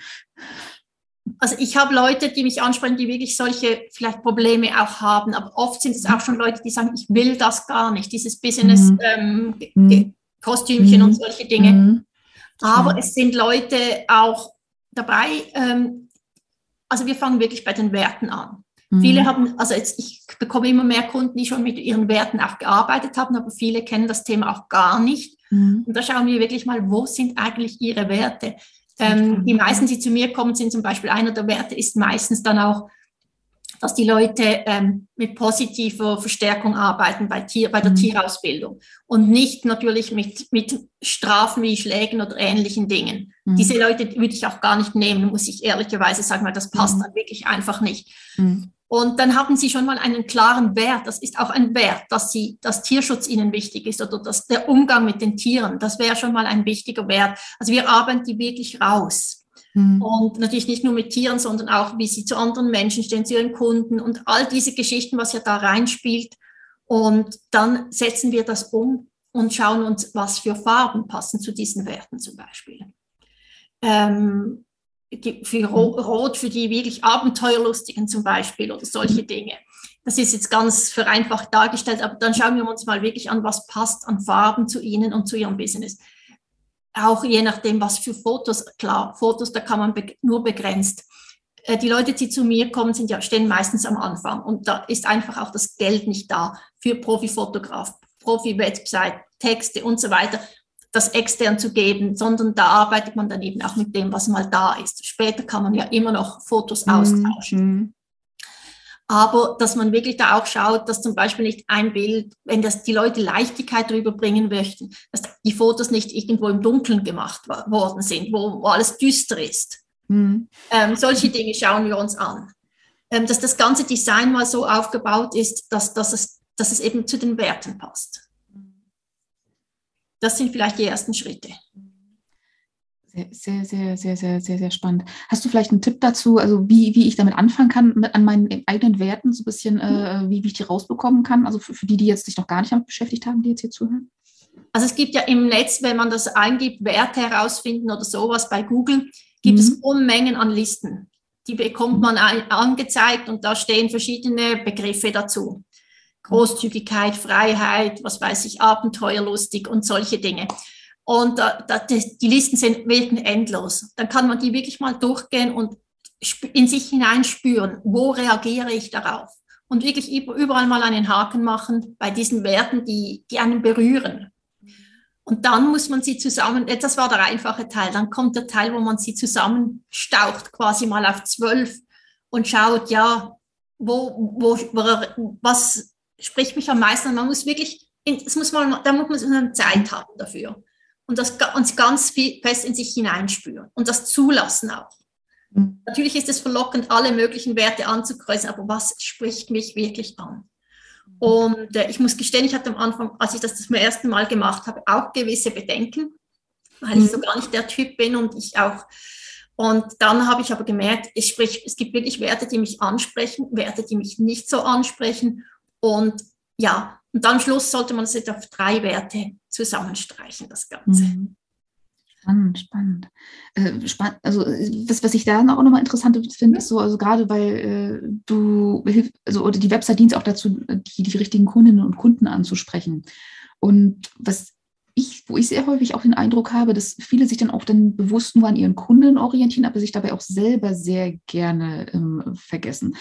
[1.38, 5.52] also ich habe Leute, die mich ansprechen, die wirklich solche vielleicht Probleme auch haben, aber
[5.56, 8.90] oft sind es auch schon Leute, die sagen, ich will das gar nicht, dieses Business
[8.90, 8.98] mhm.
[9.02, 10.14] ähm, mhm.
[10.42, 11.06] Kostümchen mhm.
[11.06, 11.72] und solche Dinge.
[11.72, 12.04] Mhm.
[12.60, 13.76] Aber es sind Leute
[14.08, 14.52] auch
[14.92, 16.08] dabei, ähm,
[16.88, 18.64] also wir fangen wirklich bei den Werten an.
[18.90, 19.00] Mhm.
[19.00, 22.58] Viele haben, also jetzt, ich bekomme immer mehr Kunden, die schon mit ihren Werten auch
[22.58, 25.38] gearbeitet haben, aber viele kennen das Thema auch gar nicht.
[25.50, 25.84] Mhm.
[25.86, 28.56] Und da schauen wir wirklich mal, wo sind eigentlich ihre Werte?
[28.98, 32.42] Ähm, die meisten, die zu mir kommen, sind zum Beispiel einer der Werte ist meistens
[32.42, 32.88] dann auch,
[33.80, 37.96] dass die Leute ähm, mit positiver Verstärkung arbeiten bei, Tier, bei der mhm.
[37.96, 43.32] Tierausbildung und nicht natürlich mit, mit Strafen wie Schlägen oder ähnlichen Dingen.
[43.44, 43.54] Mhm.
[43.54, 46.96] Diese Leute würde ich auch gar nicht nehmen, muss ich ehrlicherweise sagen, weil das passt
[46.96, 47.02] mhm.
[47.02, 48.12] dann wirklich einfach nicht.
[48.88, 51.06] Und dann haben Sie schon mal einen klaren Wert.
[51.06, 54.68] Das ist auch ein Wert, dass Sie, dass Tierschutz Ihnen wichtig ist oder dass der
[54.68, 55.78] Umgang mit den Tieren.
[55.78, 57.38] Das wäre schon mal ein wichtiger Wert.
[57.58, 59.46] Also wir arbeiten die wirklich raus.
[59.74, 60.00] Mhm.
[60.00, 63.34] Und natürlich nicht nur mit Tieren, sondern auch, wie sie zu anderen Menschen stehen, zu
[63.34, 66.34] ihren Kunden und all diese Geschichten, was ja da reinspielt.
[66.86, 71.84] Und dann setzen wir das um und schauen uns, was für Farben passen zu diesen
[71.84, 72.80] Werten zum Beispiel.
[73.82, 74.64] Ähm,
[75.42, 79.54] für Rot für die wirklich Abenteuerlustigen zum Beispiel oder solche Dinge.
[80.04, 83.66] Das ist jetzt ganz vereinfacht dargestellt, aber dann schauen wir uns mal wirklich an, was
[83.66, 85.98] passt an Farben zu Ihnen und zu Ihrem Business.
[86.94, 91.04] Auch je nachdem, was für Fotos, klar, Fotos, da kann man be nur begrenzt.
[91.64, 94.78] Äh, die Leute, die zu mir kommen, sind ja, stehen meistens am Anfang und da
[94.88, 100.40] ist einfach auch das Geld nicht da für Profifotograf, Profi-Website, Texte und so weiter
[100.92, 104.48] das extern zu geben, sondern da arbeitet man dann eben auch mit dem, was mal
[104.48, 105.04] da ist.
[105.04, 106.92] Später kann man ja immer noch Fotos mhm.
[106.92, 107.94] austauschen.
[109.10, 112.82] Aber dass man wirklich da auch schaut, dass zum Beispiel nicht ein Bild, wenn das
[112.82, 118.02] die Leute Leichtigkeit darüber bringen möchten, dass die Fotos nicht irgendwo im Dunkeln gemacht worden
[118.02, 119.80] sind, wo, wo alles düster ist.
[120.08, 120.48] Mhm.
[120.70, 122.52] Ähm, solche Dinge schauen wir uns an.
[123.10, 127.06] Ähm, dass das ganze Design mal so aufgebaut ist, dass, dass, es, dass es eben
[127.06, 128.27] zu den Werten passt.
[130.20, 131.50] Das sind vielleicht die ersten Schritte.
[133.30, 135.04] Sehr, sehr, sehr, sehr, sehr, sehr, spannend.
[135.28, 138.24] Hast du vielleicht einen Tipp dazu, also wie, wie ich damit anfangen kann, mit, an
[138.24, 141.46] meinen eigenen Werten so ein bisschen, äh, wie, wie ich die rausbekommen kann?
[141.46, 143.62] Also für, für, die, die jetzt sich noch gar nicht damit beschäftigt haben, die jetzt
[143.62, 144.10] hier zuhören?
[144.72, 148.62] Also es gibt ja im Netz, wenn man das eingibt, Werte herausfinden oder sowas bei
[148.62, 149.10] Google,
[149.42, 149.64] gibt mhm.
[149.64, 151.10] es Unmengen an Listen.
[151.48, 155.64] Die bekommt man angezeigt und da stehen verschiedene Begriffe dazu.
[156.28, 160.46] Großzügigkeit, Freiheit, was weiß ich, abenteuerlustig und solche Dinge.
[161.04, 161.86] Und äh,
[162.20, 163.92] die Listen sind wirklich endlos.
[163.96, 165.76] Dann kann man die wirklich mal durchgehen und
[166.52, 169.30] in sich hineinspüren, wo reagiere ich darauf?
[169.68, 174.32] Und wirklich überall mal einen Haken machen bei diesen Werten, die, die einen berühren.
[175.24, 178.72] Und dann muss man sie zusammen, das war der einfache Teil, dann kommt der Teil,
[178.72, 181.74] wo man sie zusammenstaucht, quasi mal auf zwölf
[182.30, 183.36] und schaut, ja,
[183.78, 184.58] wo, wo,
[185.42, 187.14] was spricht mich am meisten an.
[187.14, 190.62] Man muss wirklich, es muss mal, da muss man Zeit haben dafür.
[191.06, 194.90] Und das uns ganz viel fest in sich hineinspüren und das zulassen auch.
[195.50, 195.82] Mhm.
[195.86, 200.48] Natürlich ist es verlockend, alle möglichen Werte anzukreuzen, aber was spricht mich wirklich an?
[201.18, 204.26] Und äh, ich muss gestehen, ich hatte am Anfang, als ich das zum ersten Mal
[204.26, 206.14] gemacht habe, auch gewisse Bedenken,
[206.80, 207.22] weil ich so mhm.
[207.22, 208.84] gar nicht der Typ bin und ich auch
[209.56, 213.48] Und dann habe ich aber gemerkt, ich sprich, es gibt wirklich Werte, die mich ansprechen,
[213.50, 215.44] Werte, die mich nicht so ansprechen.
[215.80, 216.22] Und
[216.58, 221.04] ja, und dann Schluss sollte man es jetzt auf drei Werte zusammenstreichen, das Ganze.
[221.04, 221.36] Mhm.
[222.20, 223.08] Spannend, spannend.
[223.54, 227.28] Äh, spann also das, was ich da auch nochmal interessant finde, ist so, also gerade
[227.30, 228.84] weil äh, du
[229.24, 233.04] also oder die Website dient auch dazu, die, die richtigen Kundinnen und Kunden anzusprechen.
[233.60, 234.54] Und was
[234.94, 237.94] ich, wo ich sehr häufig auch den Eindruck habe, dass viele sich dann auch dann
[237.94, 242.96] bewusst nur an ihren Kunden orientieren, aber sich dabei auch selber sehr gerne ähm, vergessen.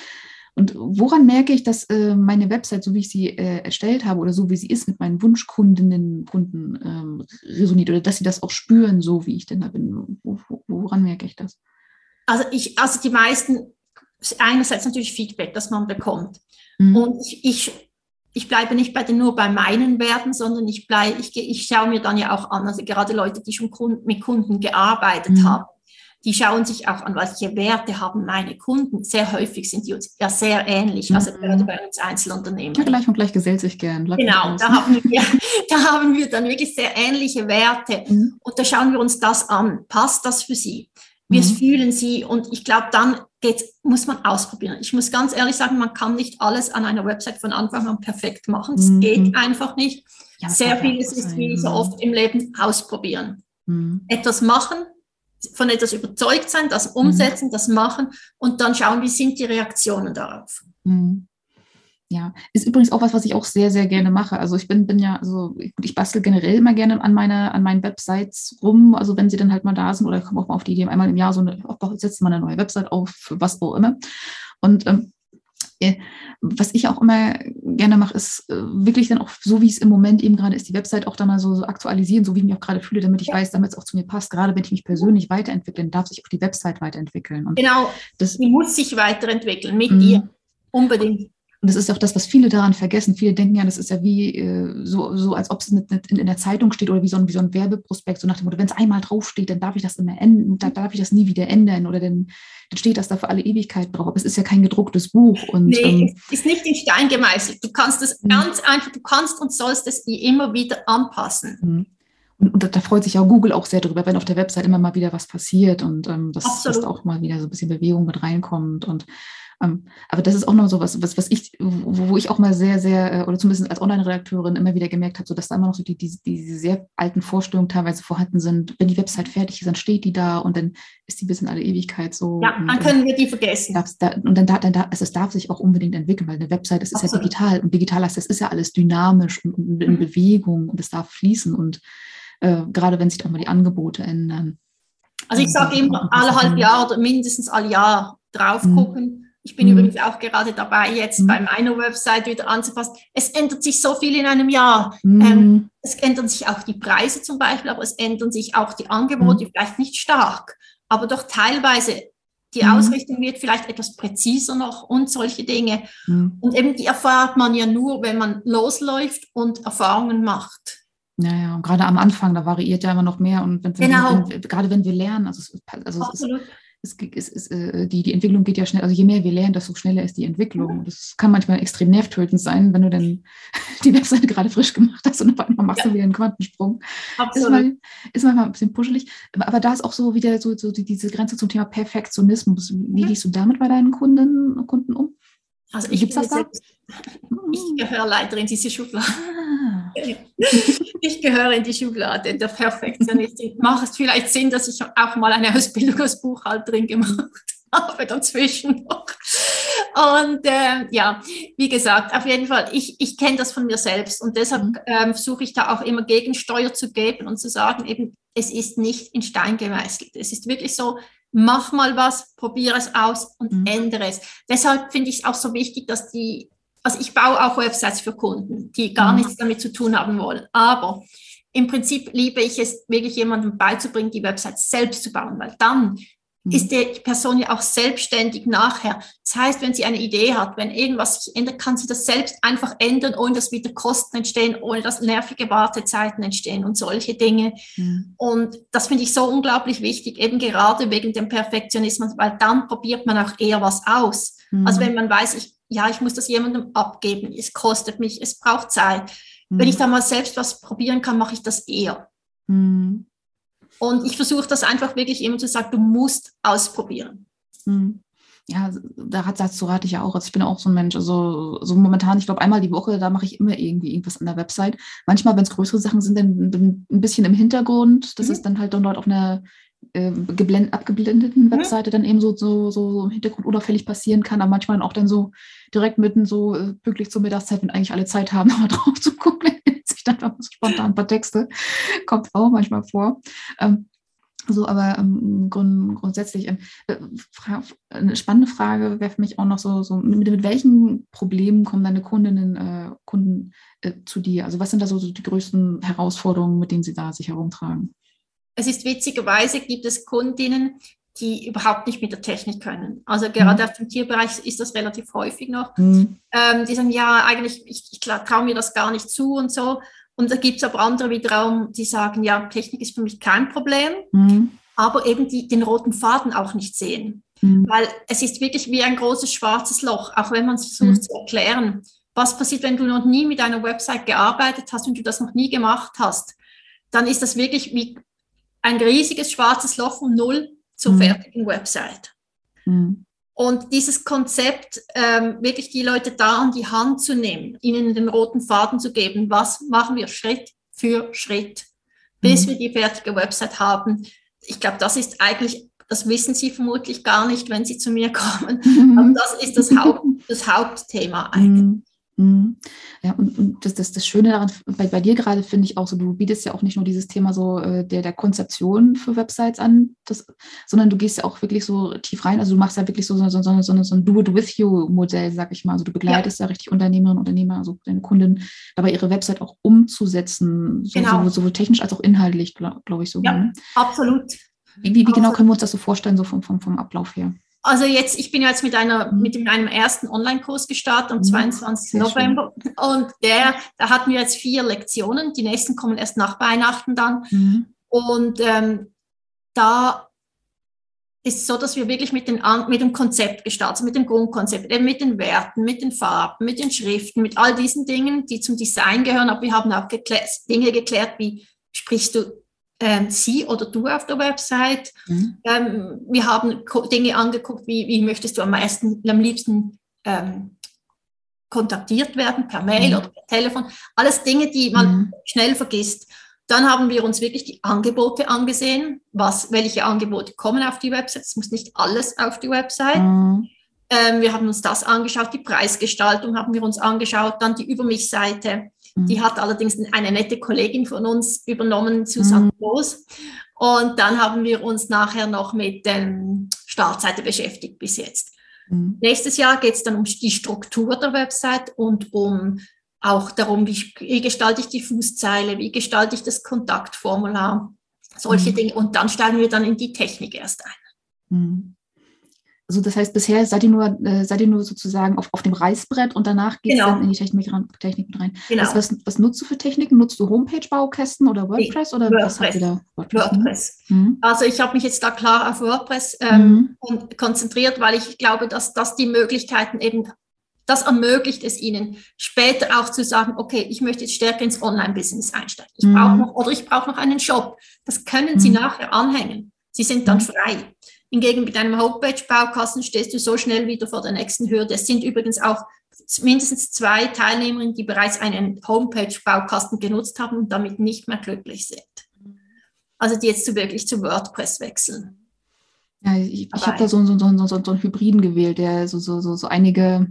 [0.57, 4.19] Und woran merke ich, dass äh, meine Website, so wie ich sie äh, erstellt habe
[4.19, 8.41] oder so wie sie ist, mit meinen Wunschkundinnen, Kunden ähm, resoniert oder dass sie das
[8.41, 10.17] auch spüren, so wie ich denn da bin?
[10.23, 11.59] Wo, wo, woran merke ich das?
[12.25, 13.71] Also ich, also die meisten,
[14.39, 16.39] einerseits natürlich Feedback, das man bekommt.
[16.79, 16.95] Mhm.
[16.95, 17.91] Und ich, ich,
[18.33, 21.87] ich bleibe nicht bei den, nur bei meinen Werten, sondern ich bleibe, ich, ich schaue
[21.87, 23.69] mir dann ja auch an, also gerade Leute, die schon
[24.05, 25.43] mit Kunden gearbeitet mhm.
[25.43, 25.65] haben
[26.25, 29.03] die schauen sich auch an, welche Werte haben meine Kunden.
[29.03, 31.41] Sehr häufig sind die uns ja sehr ähnlich, also mhm.
[31.41, 32.73] gerade bei uns Einzelunternehmen.
[32.75, 34.05] Ja, gleich und gleich gesellt sich gern.
[34.05, 35.21] Bleib genau, da haben, wir,
[35.69, 38.39] da haben wir dann wirklich sehr ähnliche Werte mhm.
[38.41, 39.85] und da schauen wir uns das an.
[39.87, 40.89] Passt das für Sie?
[41.29, 41.43] Wie mhm.
[41.43, 42.23] fühlen Sie?
[42.23, 44.77] Und ich glaube, dann geht's, muss man ausprobieren.
[44.81, 47.99] Ich muss ganz ehrlich sagen, man kann nicht alles an einer Website von Anfang an
[47.99, 48.75] perfekt machen.
[48.77, 48.99] Das mhm.
[49.01, 50.05] geht einfach nicht.
[50.39, 53.43] Ja, sehr vieles ist wie so oft im Leben ausprobieren.
[53.65, 54.05] Mhm.
[54.07, 54.77] Etwas machen,
[55.55, 57.51] von etwas überzeugt sein, das umsetzen, mhm.
[57.51, 60.63] das machen und dann schauen, wie sind die Reaktionen darauf.
[60.83, 61.27] Mhm.
[62.09, 64.39] Ja, ist übrigens auch was, was ich auch sehr, sehr gerne mache.
[64.39, 67.63] Also ich bin, bin ja, also ich, ich bastel generell immer gerne an meine, an
[67.63, 68.95] meinen Websites rum.
[68.95, 70.71] Also wenn sie dann halt mal da sind oder ich komme auch mal auf die
[70.71, 71.61] Idee, einmal im Jahr so eine,
[71.95, 73.97] setzt man eine neue Website auf, was auch immer.
[74.61, 75.16] Und ähm, äh,
[76.41, 79.89] was ich auch immer gerne mache, ist äh, wirklich dann auch so, wie es im
[79.89, 82.45] Moment eben gerade ist, die Website auch dann mal so, so aktualisieren, so wie ich
[82.45, 84.31] mich auch gerade fühle, damit ich weiß, damit es auch zu mir passt.
[84.31, 87.45] Gerade wenn ich mich persönlich weiterentwickle, darf sich auch die Website weiterentwickeln.
[87.45, 90.29] Und genau, das, die muss sich weiterentwickeln mit dir.
[90.71, 91.31] Unbedingt.
[91.59, 93.15] Und das ist auch das, was viele daran vergessen.
[93.15, 96.25] Viele denken ja, das ist ja wie äh, so, so, als ob es in, in,
[96.27, 98.59] der Zeitung steht oder wie so ein, wie so ein Werbeprospekt, so nach dem Motto,
[98.59, 101.25] wenn es einmal draufsteht, dann darf ich das immer ändern, dann darf ich das nie
[101.25, 102.27] wieder ändern oder dann,
[102.69, 104.05] dann steht das da für alle Ewigkeit drauf.
[104.05, 105.39] Aber es ist ja kein gedrucktes Buch.
[105.51, 107.63] Und, nee, ähm, ist nicht in Stein gemeißelt.
[107.63, 108.29] Du kannst es mhm.
[108.29, 111.57] ganz einfach, du kannst und sollst es immer wieder anpassen.
[111.61, 111.85] Mhm.
[112.39, 114.77] Und, und, da freut sich auch Google auch sehr drüber, wenn auf der Website immer
[114.77, 117.69] mal wieder was passiert und ähm, dass, dass da auch mal wieder so ein bisschen
[117.69, 118.85] Bewegung mit reinkommt.
[118.85, 119.07] Und
[119.59, 122.77] aber das ist auch noch so was, was, was ich, wo, ich auch mal sehr,
[122.77, 125.73] sehr, äh, oder zumindest als Online-Redakteurin immer wieder gemerkt habe, so dass da immer noch
[125.73, 128.75] so die, die, diese sehr alten Vorstellungen teilweise vorhanden sind.
[128.77, 130.73] Wenn die Website fertig ist, dann steht die da und dann
[131.07, 132.39] ist die bis in alle Ewigkeit so.
[132.43, 133.73] Ja, dann können wir die vergessen.
[133.73, 136.51] Da, und dann, da, dann da, also es darf sich auch unbedingt entwickeln, weil eine
[136.51, 137.23] Website, das ist Absolut.
[137.23, 139.99] ja digital und digital heißt, das ist ja alles dynamisch und, und in mhm.
[139.99, 141.81] Bewegung und es darf fließen und
[142.41, 144.59] äh, gerade wenn sich auch mal die Angebote ändern.
[145.29, 149.26] Also ich sage immer alle halb Jahr oder mindestens alle Jahr drauf mhm.
[149.47, 149.77] Ich bin mhm.
[149.77, 151.27] übrigens auch gerade dabei, jetzt mhm.
[151.27, 152.95] bei meiner Website wieder anzupassen.
[153.13, 154.99] Es ändert sich so viel in einem Jahr.
[155.03, 155.21] Mhm.
[155.21, 158.89] Ähm, es ändern sich auch die Preise zum Beispiel, aber es ändern sich auch die
[158.89, 159.51] Angebote, mhm.
[159.53, 160.57] vielleicht nicht stark,
[160.89, 162.03] aber doch teilweise.
[162.55, 162.71] Die mhm.
[162.71, 165.83] Ausrichtung wird vielleicht etwas präziser noch und solche Dinge.
[166.07, 166.37] Mhm.
[166.41, 170.79] Und eben die erfahrt man ja nur, wenn man losläuft und Erfahrungen macht.
[171.15, 173.43] Ja, ja, und gerade am Anfang, da variiert ja immer noch mehr.
[173.43, 174.27] Und wenn, genau.
[174.27, 176.29] wenn, gerade wenn wir lernen, also, es, also es ist,
[176.87, 179.53] es, es, es, äh, die, die Entwicklung geht ja schnell, also je mehr wir lernen,
[179.53, 180.79] desto schneller ist die Entwicklung.
[180.79, 180.85] Mhm.
[180.85, 183.23] Das kann manchmal extrem nervtötend sein, wenn du dann
[183.83, 185.89] die Webseite gerade frisch gemacht hast und auf einmal machst ja.
[185.89, 186.81] du wieder einen Quantensprung.
[187.17, 187.47] Absolut.
[187.47, 187.77] Ist, mal,
[188.13, 189.11] ist manchmal ein bisschen puschelig.
[189.37, 192.73] Aber da ist auch so wieder so, so diese Grenze zum Thema Perfektionismus.
[192.75, 195.15] Wie gehst du damit bei deinen Kunden, Kunden um?
[195.73, 196.45] Also ich, das da?
[197.51, 199.05] ich gehöre leider in diese Schublade.
[199.05, 199.86] Ah.
[200.99, 203.57] Ich gehöre in die Schublade der Perfektionistin.
[203.59, 207.29] Macht es vielleicht Sinn, dass ich auch mal eine Ausbildung als Buchhalterin gemacht
[207.73, 209.05] habe dazwischen noch.
[209.95, 211.21] Und äh, ja,
[211.57, 214.77] wie gesagt, auf jeden Fall, ich, ich kenne das von mir selbst und deshalb mhm.
[214.85, 218.77] ähm, versuche ich da auch immer Gegensteuer zu geben und zu sagen, eben, es ist
[218.77, 220.15] nicht in Stein gemeißelt.
[220.15, 220.99] Es ist wirklich so,
[221.31, 223.65] mach mal was, probiere es aus und mhm.
[223.65, 224.21] ändere es.
[224.49, 226.49] Deshalb finde ich es auch so wichtig, dass die,
[226.87, 229.19] also ich baue auch Websites für Kunden, die gar mhm.
[229.19, 230.47] nichts damit zu tun haben wollen.
[230.53, 231.03] Aber
[231.51, 235.97] im Prinzip liebe ich es, wirklich jemandem beizubringen, die Website selbst zu bauen, weil dann
[236.47, 236.55] Mhm.
[236.55, 238.99] ist die Person ja auch selbstständig nachher.
[239.25, 242.35] Das heißt, wenn sie eine Idee hat, wenn irgendwas sich ändert, kann sie das selbst
[242.41, 247.53] einfach ändern, ohne dass wieder Kosten entstehen, ohne dass nervige Wartezeiten entstehen und solche Dinge.
[247.75, 248.13] Mhm.
[248.17, 253.05] Und das finde ich so unglaublich wichtig, eben gerade wegen dem Perfektionismus, weil dann probiert
[253.05, 254.37] man auch eher was aus.
[254.51, 254.65] Mhm.
[254.65, 258.39] Also wenn man weiß, ich, ja, ich muss das jemandem abgeben, es kostet mich, es
[258.39, 259.11] braucht Zeit.
[259.49, 259.71] Wenn mhm.
[259.71, 262.09] ich da mal selbst was probieren kann, mache ich das eher.
[262.47, 263.05] Mhm.
[263.79, 267.27] Und ich versuche das einfach wirklich immer zu sagen, du musst ausprobieren.
[267.65, 268.03] Mhm
[268.49, 270.15] ja, da hat dazu rate ich ja auch.
[270.15, 270.95] Also ich bin auch so ein Mensch.
[270.95, 274.25] Also so momentan, ich glaube, einmal die Woche, da mache ich immer irgendwie irgendwas an
[274.25, 274.77] der Website.
[275.05, 278.17] Manchmal, wenn es größere Sachen sind, dann, dann ein bisschen im Hintergrund.
[278.17, 278.31] Das mhm.
[278.31, 279.43] ist dann halt dort auf einer
[279.93, 281.51] äh, geblend, abgeblendeten mhm.
[281.51, 285.07] Webseite dann eben so, so, so im Hintergrund unauffällig passieren kann, aber manchmal auch dann
[285.07, 285.31] so
[285.73, 289.15] direkt mitten so äh, pünktlich zur Mittagszeit, wenn eigentlich alle Zeit haben, mal drauf zu
[289.15, 289.51] gucken,
[289.85, 291.47] sich dann einfach so spontan ein paar Texte,
[292.05, 293.21] kommt auch manchmal vor.
[293.59, 293.87] Ähm,
[294.49, 296.95] so, aber ähm, grund, grundsätzlich ähm, äh,
[297.89, 301.83] eine spannende Frage wäre für mich auch noch so, so mit, mit welchen Problemen kommen
[301.83, 304.45] deine Kundinnen, äh, Kunden äh, zu dir?
[304.45, 307.93] Also was sind da so, so, die größten Herausforderungen, mit denen sie da sich herumtragen?
[308.57, 310.79] Es ist witzigerweise, gibt es Kundinnen,
[311.19, 313.01] die überhaupt nicht mit der Technik können.
[313.05, 313.69] Also gerade mhm.
[313.69, 315.77] auf dem Tierbereich ist das relativ häufig noch.
[315.77, 316.17] Mhm.
[316.31, 319.79] Ähm, die sagen, ja, eigentlich, ich, ich traue mir das gar nicht zu und so.
[320.15, 323.49] Und da gibt es aber andere wiederum, die sagen, ja, Technik ist für mich kein
[323.49, 324.57] Problem, mhm.
[324.75, 327.23] aber eben die, den roten Faden auch nicht sehen.
[327.41, 327.65] Mhm.
[327.69, 331.01] Weil es ist wirklich wie ein großes schwarzes Loch, auch wenn man es versucht mhm.
[331.03, 331.83] zu erklären.
[332.15, 335.35] Was passiert, wenn du noch nie mit einer Website gearbeitet hast und du das noch
[335.35, 336.33] nie gemacht hast?
[336.89, 337.99] Dann ist das wirklich wie
[338.67, 341.01] ein riesiges schwarzes Loch von null zur mhm.
[341.01, 342.13] fertigen Website.
[342.65, 343.05] Mhm.
[343.33, 348.09] Und dieses Konzept, ähm, wirklich die Leute da an die Hand zu nehmen, ihnen den
[348.09, 351.65] roten Faden zu geben, was machen wir Schritt für Schritt,
[352.19, 352.49] bis mhm.
[352.49, 354.05] wir die fertige Website haben.
[354.41, 358.11] Ich glaube, das ist eigentlich, das wissen Sie vermutlich gar nicht, wenn Sie zu mir
[358.11, 358.59] kommen.
[358.65, 358.97] Mhm.
[358.99, 361.86] Aber das ist das, Haupt, das Hauptthema eigentlich.
[362.17, 362.57] Mhm.
[363.03, 365.87] Ja, und, und das, das, das Schöne daran, bei, bei dir gerade finde ich auch
[365.87, 369.15] so, du bietest ja auch nicht nur dieses Thema so äh, der, der Konzeption für
[369.15, 370.25] Websites an, das,
[370.65, 372.39] sondern du gehst ja auch wirklich so tief rein.
[372.39, 375.63] Also du machst ja wirklich so, so, so, so, so, so ein Do-it-with-you-Modell, sag ich
[375.63, 375.73] mal.
[375.73, 378.41] Also du begleitest ja, ja richtig Unternehmerinnen und Unternehmer, also deine Kunden,
[378.75, 381.23] dabei ihre Website auch umzusetzen, so, genau.
[381.25, 383.21] so, sowohl technisch als auch inhaltlich, glaube glaub ich so.
[383.23, 383.53] Ja, ne?
[383.75, 384.23] absolut.
[384.77, 387.15] Wie, wie, wie genau können wir uns das so vorstellen, so vom, vom, vom Ablauf
[387.15, 387.33] her?
[387.61, 389.21] Also jetzt, ich bin jetzt mit einer, mhm.
[389.21, 391.93] mit einem ersten Online-Kurs gestartet am 22.
[391.93, 391.97] Mhm.
[391.97, 392.53] Sehr November.
[392.61, 392.73] Schön.
[392.77, 395.33] Und der, da hatten wir jetzt vier Lektionen.
[395.33, 397.25] Die nächsten kommen erst nach Weihnachten dann.
[397.29, 397.65] Mhm.
[397.89, 398.93] Und ähm,
[399.53, 400.07] da
[401.23, 404.05] ist es so, dass wir wirklich mit, den, mit dem Konzept gestartet sind, mit dem
[404.05, 408.25] Grundkonzept, eben mit den Werten, mit den Farben, mit den Schriften, mit all diesen Dingen,
[408.25, 409.29] die zum Design gehören.
[409.29, 412.43] Aber wir haben auch geklärt, Dinge geklärt, wie sprichst du
[412.79, 414.93] ähm, sie oder du auf der Website.
[415.07, 415.37] Mhm.
[415.43, 420.57] Ähm, wir haben Dinge angeguckt, wie, wie möchtest du am meisten, am liebsten ähm,
[421.49, 422.97] kontaktiert werden, per Mail mhm.
[422.97, 423.65] oder per Telefon.
[423.95, 425.13] Alles Dinge, die man mhm.
[425.25, 426.11] schnell vergisst.
[426.47, 431.23] Dann haben wir uns wirklich die Angebote angesehen, was, welche Angebote kommen auf die Website.
[431.23, 433.01] Es muss nicht alles auf die Website.
[433.01, 433.49] Mhm.
[433.89, 437.83] Ähm, wir haben uns das angeschaut, die Preisgestaltung haben wir uns angeschaut, dann die Über
[437.83, 438.71] mich-Seite.
[439.05, 439.23] Die mhm.
[439.23, 442.97] hat allerdings eine nette Kollegin von uns übernommen, Susanne Groß.
[442.97, 443.03] Mhm.
[443.55, 446.17] Und dann haben wir uns nachher noch mit der
[446.65, 448.33] Startseite beschäftigt bis jetzt.
[448.69, 448.97] Mhm.
[448.99, 452.59] Nächstes Jahr geht es dann um die Struktur der Website und um
[452.99, 457.73] auch darum, wie, wie, gestalte ich die Fußzeile, wie gestalte ich das Kontaktformular,
[458.17, 458.55] solche mhm.
[458.55, 458.73] Dinge.
[458.73, 461.37] Und dann steigen wir dann in die Technik erst ein.
[461.37, 461.76] Mhm
[462.69, 465.53] also das heißt, bisher seid ihr nur, äh, seid ihr nur sozusagen auf, auf dem
[465.53, 466.91] Reißbrett und danach geht es genau.
[466.91, 468.37] dann in die Technik, ran, Technik mit rein.
[468.49, 468.63] Genau.
[468.63, 469.97] Was, was, was, nutzt du für Techniken?
[469.97, 472.25] Nutzt du Homepage-Baukästen oder WordPress oder WordPress.
[472.25, 472.81] was habt ihr da?
[472.97, 473.31] WordPress.
[473.31, 473.79] WordPress.
[473.87, 474.17] Mhm.
[474.19, 477.07] Also ich habe mich jetzt da klar auf WordPress ähm, mhm.
[477.15, 480.11] konzentriert, weil ich glaube, dass das die Möglichkeiten eben,
[480.65, 485.33] das ermöglicht es ihnen, später auch zu sagen, okay, ich möchte jetzt stärker ins Online-Business
[485.33, 485.71] einsteigen.
[485.77, 485.93] Ich mhm.
[485.93, 487.57] brauche noch, oder ich brauche noch einen Shop.
[487.85, 488.55] Das können sie mhm.
[488.55, 489.53] nachher anhängen.
[489.71, 490.21] Sie sind dann mhm.
[490.21, 490.73] frei.
[491.09, 494.73] Hingegen mit einem Homepage-Baukasten stehst du so schnell wieder vor der nächsten Hürde.
[494.73, 495.63] Es sind übrigens auch
[496.21, 501.81] mindestens zwei Teilnehmerinnen, die bereits einen Homepage-Baukasten genutzt haben und damit nicht mehr glücklich sind.
[502.97, 505.27] Also die jetzt zu wirklich zu WordPress wechseln.
[506.01, 509.21] Ja, ich, ich habe da so, so, so, so, einen Hybriden gewählt, der so, so,
[509.21, 510.07] so, so einige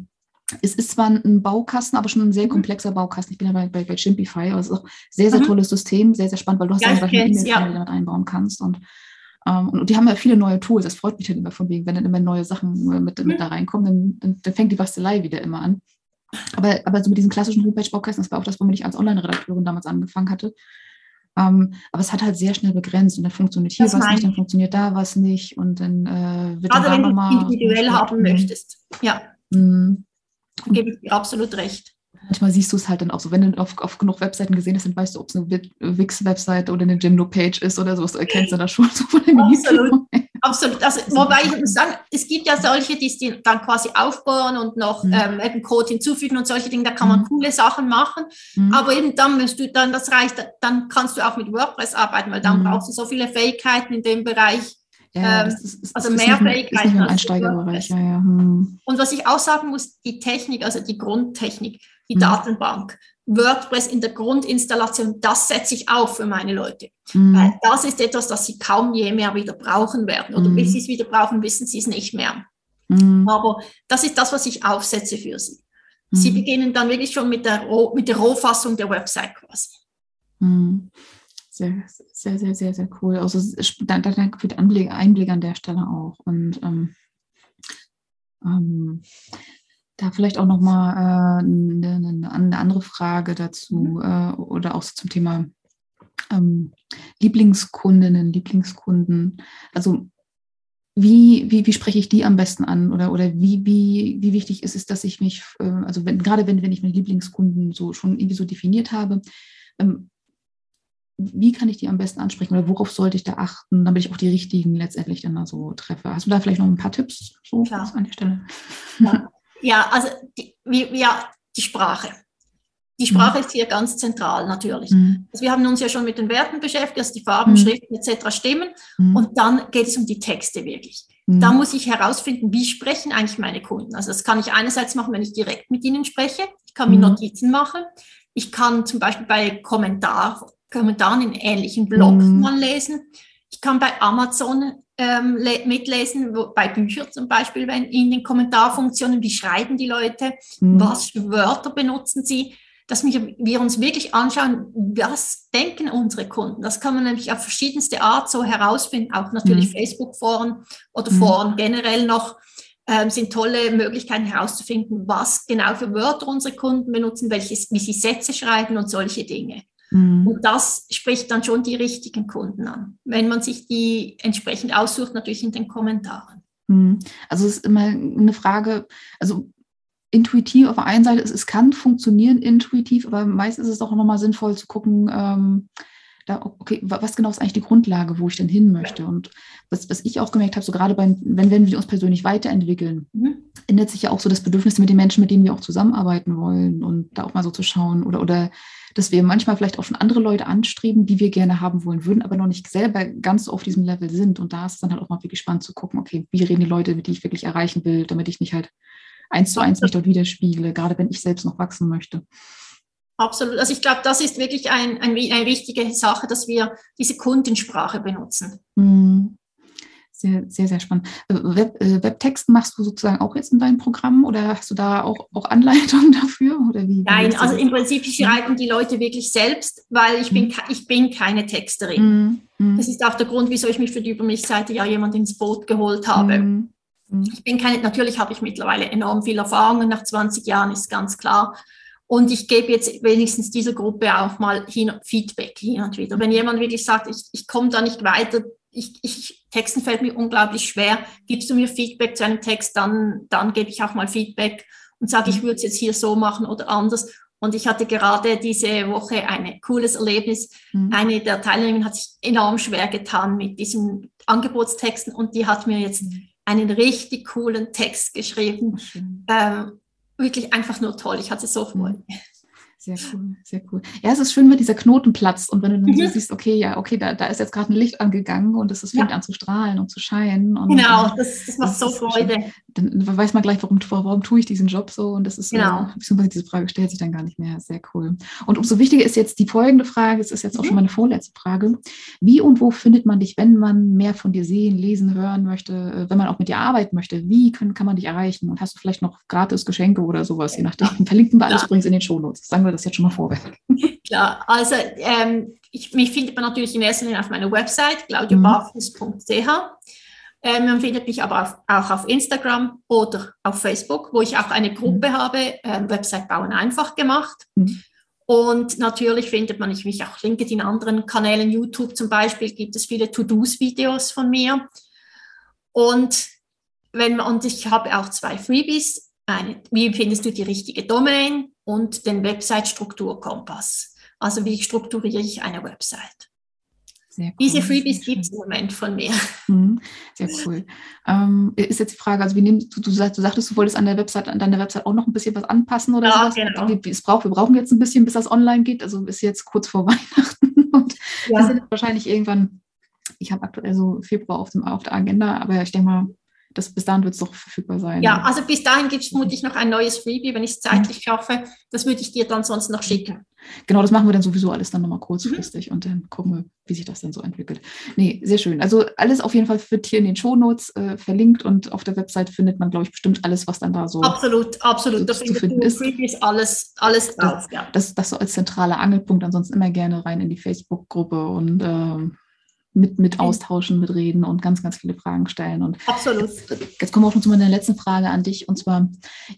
[0.62, 2.50] es ist zwar ein Baukasten, aber schon ein sehr mhm.
[2.50, 3.32] komplexer Baukasten.
[3.32, 5.44] Ich bin ja bei, bei, bei Chimpify, aber es ist auch ein sehr, sehr mhm.
[5.44, 7.61] tolles System, sehr, sehr spannend, weil du hast ja, einfach eine E-Mail, ja.
[7.61, 8.61] die du damit einbauen kannst.
[8.61, 8.78] Und
[9.46, 10.85] und die haben ja viele neue Tools.
[10.85, 13.40] Das freut mich dann immer von wegen, wenn dann immer neue Sachen äh, mit, mit
[13.40, 15.80] da reinkommen, dann, dann, fängt die Bastelei wieder immer an.
[16.56, 19.64] Aber, aber so mit diesen klassischen Homepage-Baukästen, das war auch das, womit ich als Online-Redakteurin
[19.64, 20.52] damals angefangen hatte.
[21.38, 24.09] Um, ähm, aber es hat halt sehr schnell begrenzt und dann funktioniert hier das was
[24.09, 27.90] nicht, dann funktioniert da was nicht und dann äh, wird Gerade dann wenn du individuell
[27.90, 28.87] haben möchtest.
[29.02, 30.06] Ja, mhm.
[30.70, 33.59] gebe ich dir absolut recht manchmal siehst du es halt dann auch so, wenn du
[33.59, 35.48] auf, auf genug Webseiten gesehen hast, dann weißt du, ob es eine
[35.81, 39.37] Wix-Webseite oder eine Jimdo-Page ist oder sowas, du erkennst du das schon so von der
[39.37, 40.07] Absolut.
[40.40, 40.83] Absolut.
[40.83, 44.76] Also, wobei ich muss sagen, es gibt ja solche, die es dann quasi aufbauen und
[44.76, 45.12] noch mhm.
[45.12, 47.24] ähm, eben Code hinzufügen und solche Dinge, da kann man mhm.
[47.24, 48.24] coole Sachen machen.
[48.55, 48.72] Mhm.
[48.72, 52.31] Aber eben dann, wenn du dann das reicht, dann kannst du auch mit WordPress arbeiten,
[52.31, 52.64] weil dann mhm.
[52.64, 54.76] brauchst du so viele Fähigkeiten in dem Bereich.
[55.16, 57.00] Ja, ähm, ist, ist, also mehr Fähigkeiten.
[57.00, 58.16] Einsteigerbereich, ja, ja.
[58.18, 58.81] Hm.
[58.85, 62.20] Und was ich auch sagen muss, die Technik, also die Grundtechnik, die hm.
[62.20, 66.90] Datenbank, WordPress in der Grundinstallation, das setze ich auf für meine Leute.
[67.12, 67.37] Mhm.
[67.37, 70.37] Weil das ist etwas, das sie kaum je mehr wieder brauchen werden.
[70.37, 70.55] Oder mhm.
[70.55, 72.44] bis sie es wieder brauchen, wissen sie es nicht mehr.
[72.87, 73.29] Mhm.
[73.29, 75.59] Aber das ist das, was ich aufsetze für sie.
[76.12, 79.70] Sie beginnen dann wirklich schon mit der, mit der Rohfassung der Website quasi.
[81.56, 83.16] Sehr, sehr, sehr, sehr, sehr cool.
[83.16, 83.40] Also
[83.80, 86.18] danke für den Einblick, Einblick an der Stelle auch.
[86.18, 86.94] Und ähm,
[88.44, 89.00] ähm,
[89.96, 94.02] da vielleicht auch nochmal äh, eine, ne, eine andere Frage dazu mhm.
[94.02, 95.46] äh, oder auch so zum Thema
[96.30, 96.74] ähm,
[97.22, 99.38] Lieblingskundinnen, Lieblingskunden.
[99.72, 100.10] Also
[100.94, 104.62] wie, wie, wie spreche ich die am besten an oder, oder wie, wie, wie wichtig
[104.62, 107.94] ist es, dass ich mich, äh, also wenn, gerade wenn, wenn ich meine Lieblingskunden so
[107.94, 109.22] schon irgendwie so definiert habe,
[109.78, 110.10] ähm,
[111.18, 114.12] wie kann ich die am besten ansprechen oder worauf sollte ich da achten, damit ich
[114.12, 116.14] auch die richtigen letztendlich dann da so treffe?
[116.14, 117.90] Hast du da vielleicht noch ein paar Tipps so Klar.
[117.94, 118.40] an der Stelle?
[118.98, 119.29] Ja.
[119.62, 122.11] Ja, also die, wie, ja, die Sprache.
[122.98, 123.44] Die Sprache mhm.
[123.44, 124.90] ist hier ganz zentral natürlich.
[124.90, 125.29] Mhm.
[125.33, 127.57] Also wir haben uns ja schon mit den Werten beschäftigt, dass die Farben, mhm.
[127.59, 128.31] Schriften etc.
[128.35, 128.70] stimmen.
[128.96, 129.16] Mhm.
[129.16, 131.07] Und dann geht es um die Texte wirklich.
[131.26, 131.40] Mhm.
[131.40, 133.94] Da muss ich herausfinden, wie sprechen eigentlich meine Kunden.
[133.94, 136.42] Also das kann ich einerseits machen, wenn ich direkt mit ihnen spreche.
[136.66, 137.02] Ich kann mir mhm.
[137.02, 137.83] Notizen machen.
[138.33, 143.11] Ich kann zum Beispiel bei Kommentar, Kommentaren in ähnlichen Blogs mal lesen.
[143.50, 145.35] Ich kann bei Amazon ähm,
[145.66, 150.81] mitlesen, wo, bei Büchern zum Beispiel, wenn in den Kommentarfunktionen, wie schreiben die Leute, mhm.
[150.81, 152.55] was für Wörter benutzen sie,
[152.87, 156.62] dass wir, wir uns wirklich anschauen, was denken unsere Kunden.
[156.62, 159.79] Das kann man nämlich auf verschiedenste Art so herausfinden, auch natürlich mhm.
[159.79, 161.18] Facebook-Foren oder mhm.
[161.18, 162.37] Foren generell noch.
[162.88, 167.92] Ähm, sind tolle Möglichkeiten herauszufinden, was genau für Wörter unsere Kunden benutzen, welches, wie sie
[167.92, 169.64] Sätze schreiben und solche Dinge.
[169.90, 170.27] Mhm.
[170.27, 175.14] Und das spricht dann schon die richtigen Kunden an, wenn man sich die entsprechend aussucht,
[175.14, 176.42] natürlich in den Kommentaren.
[176.68, 176.99] Mhm.
[177.29, 178.87] Also es ist immer eine Frage,
[179.20, 179.51] also
[180.11, 183.94] intuitiv auf der einen Seite, es, es kann funktionieren intuitiv, aber meistens ist es auch
[183.94, 185.68] nochmal sinnvoll zu gucken, ähm,
[186.27, 189.07] da, okay, was genau ist eigentlich die Grundlage, wo ich denn hin möchte?
[189.07, 189.31] Und
[189.70, 193.07] was, was ich auch gemerkt habe, so gerade beim, wenn, wenn wir uns persönlich weiterentwickeln,
[193.12, 193.37] mhm.
[193.68, 196.37] ändert sich ja auch so das Bedürfnis mit den Menschen, mit denen wir auch zusammenarbeiten
[196.37, 198.51] wollen und da auch mal so zu schauen oder, oder
[198.96, 202.22] dass wir manchmal vielleicht auch schon andere Leute anstreben, die wir gerne haben wollen würden,
[202.22, 204.40] aber noch nicht selber ganz auf diesem Level sind.
[204.40, 206.61] Und da ist es dann halt auch mal wirklich spannend zu gucken, okay, wie reden
[206.61, 208.70] die Leute, die ich wirklich erreichen will, damit ich nicht halt
[209.28, 212.22] eins zu eins mich dort widerspiegle, gerade wenn ich selbst noch wachsen möchte.
[213.18, 213.59] Absolut.
[213.59, 218.00] Also ich glaube, das ist wirklich ein, ein, eine wichtige Sache, dass wir diese Kundensprache
[218.00, 218.61] benutzen.
[218.76, 219.37] Mhm.
[220.18, 221.07] Sehr, sehr, sehr spannend.
[221.29, 224.74] Äh, Web, äh, Webtexten machst du sozusagen auch jetzt in deinem Programm oder hast du
[224.74, 226.59] da auch, auch Anleitungen dafür?
[226.70, 230.87] Oder wie, Nein, also im Prinzip schreiben die Leute wirklich selbst, weil ich, bin, ich
[230.87, 232.40] bin keine Texterin.
[232.57, 232.79] Mhm.
[232.79, 235.37] Das ist auch der Grund, wieso ich mich für die Über mich-Seite ja jemand ins
[235.37, 236.38] Boot geholt habe.
[236.38, 236.70] Mhm.
[237.09, 237.31] mhm.
[237.31, 240.88] Ich bin keine, natürlich habe ich mittlerweile enorm viel Erfahrung und nach 20 Jahren ist
[240.88, 241.55] ganz klar.
[242.07, 246.18] Und ich gebe jetzt wenigstens dieser Gruppe auch mal hin, Feedback hin und wieder.
[246.18, 248.44] Wenn jemand wirklich sagt, ich, ich komme da nicht weiter,
[248.76, 250.98] ich, ich, Texten fällt mir unglaublich schwer.
[251.26, 254.66] Gibst du mir Feedback zu einem Text, dann, dann gebe ich auch mal Feedback
[254.98, 255.42] und sage, ich mhm.
[255.42, 257.10] würde es jetzt hier so machen oder anders.
[257.38, 260.50] Und ich hatte gerade diese Woche ein cooles Erlebnis.
[260.72, 260.92] Mhm.
[260.92, 265.78] Eine der Teilnehmerinnen hat sich enorm schwer getan mit diesen Angebotstexten und die hat mir
[265.78, 266.28] jetzt mhm.
[266.44, 268.80] einen richtig coolen Text geschrieben.
[269.28, 269.80] Ähm,
[270.16, 271.18] wirklich einfach nur toll.
[271.20, 272.04] Ich hatte so mhm.
[272.87, 273.83] Sehr cool, sehr cool.
[274.01, 276.07] Ja, es ist schön, wenn dieser Knoten platzt und wenn du dann mhm.
[276.07, 278.88] so siehst, okay, ja, okay, da, da ist jetzt gerade ein Licht angegangen und es
[278.88, 279.16] fängt ja.
[279.16, 280.57] an zu strahlen und zu scheinen.
[280.57, 282.44] Und, genau, das, das macht das so Freude.
[282.68, 285.88] Dann weiß man gleich, warum, warum tue ich diesen Job so und das ist genau.
[285.99, 287.59] so, diese Frage stellt sich dann gar nicht mehr.
[287.59, 288.16] Sehr cool.
[288.46, 290.68] Und umso wichtiger ist jetzt die folgende Frage, es ist jetzt auch mhm.
[290.68, 291.79] schon meine vorletzte Frage.
[292.20, 295.72] Wie und wo findet man dich, wenn man mehr von dir sehen, lesen, hören möchte,
[295.72, 297.29] äh, wenn man auch mit dir arbeiten möchte?
[297.29, 298.49] Wie können, kann man dich erreichen?
[298.49, 301.07] Und hast du vielleicht noch gratis Geschenke oder sowas, je nachdem?
[301.07, 301.66] Verlinken wir alles ja.
[301.66, 302.47] übrigens in den Shownotes.
[302.47, 303.41] Sagen wir das jetzt schon mal vorweg.
[304.07, 309.49] Klar, also ähm, ich, mich findet man natürlich in erster Linie auf meiner Website, claudiabarfuß.ch.
[310.43, 314.51] Ähm, man findet mich aber auf, auch auf Instagram oder auf Facebook, wo ich auch
[314.51, 315.12] eine Gruppe mhm.
[315.12, 317.47] habe, ähm, Website bauen einfach gemacht.
[317.57, 317.83] Mhm.
[318.27, 323.11] Und natürlich findet man mich auch LinkedIn, anderen Kanälen, YouTube zum Beispiel, gibt es viele
[323.11, 324.68] To-Dos-Videos von mir.
[325.72, 326.29] Und,
[326.93, 329.12] wenn man, und ich habe auch zwei Freebies.
[329.27, 331.53] Eine, wie findest du die richtige Domain?
[331.66, 333.94] Und den Website-Strukturkompass.
[334.18, 336.30] Also wie strukturiere ich eine Website?
[337.18, 337.32] Cool.
[337.40, 339.10] Diese Freebies gibt es im Moment von mir.
[339.48, 339.80] Mhm.
[340.14, 340.66] Sehr cool.
[341.06, 343.76] Ähm, ist jetzt die Frage, also wie nimmst du, du, sagst, du sagtest, du wolltest
[343.76, 346.40] an der Website, an deiner Website auch noch ein bisschen was anpassen oder ja, so.
[346.40, 346.68] Genau.
[346.68, 348.82] Wie, es braucht, wir brauchen jetzt ein bisschen, bis das online geht.
[348.82, 350.94] Also ist jetzt kurz vor Weihnachten und
[351.28, 351.38] ja.
[351.38, 352.60] wir sind wahrscheinlich irgendwann,
[353.18, 356.06] ich habe aktuell so Februar auf, dem, auf der Agenda, aber ich denke mal,
[356.57, 358.02] das, bis dahin wird es doch verfügbar sein.
[358.02, 361.02] Ja, also bis dahin gibt es vermutlich noch ein neues Freebie, wenn ich es zeitlich
[361.02, 361.44] schaffe.
[361.70, 363.24] Das würde ich dir dann sonst noch schicken.
[363.66, 365.74] Genau, das machen wir dann sowieso alles dann nochmal kurzfristig mhm.
[365.74, 367.61] und dann gucken wir, wie sich das dann so entwickelt.
[367.96, 368.61] Nee, sehr schön.
[368.61, 371.96] Also alles auf jeden Fall wird hier in den Shownotes äh, verlinkt und auf der
[371.96, 375.00] Website findet man, glaube ich, bestimmt alles, was dann da so absolut, absolut.
[375.00, 375.78] So da zu finden ist.
[375.78, 377.44] Freebies, alles, alles drauf.
[377.44, 377.68] Das, ja.
[377.72, 379.24] das, das so als zentraler Angelpunkt.
[379.24, 382.16] Ansonsten immer gerne rein in die Facebook-Gruppe und ähm,
[382.77, 385.62] mit, mit austauschen, mit reden und ganz, ganz viele Fragen stellen.
[385.62, 386.22] Und Absolut.
[386.22, 386.51] Jetzt,
[386.81, 388.49] jetzt kommen wir auch schon zu meiner letzten Frage an dich.
[388.49, 388.89] Und zwar,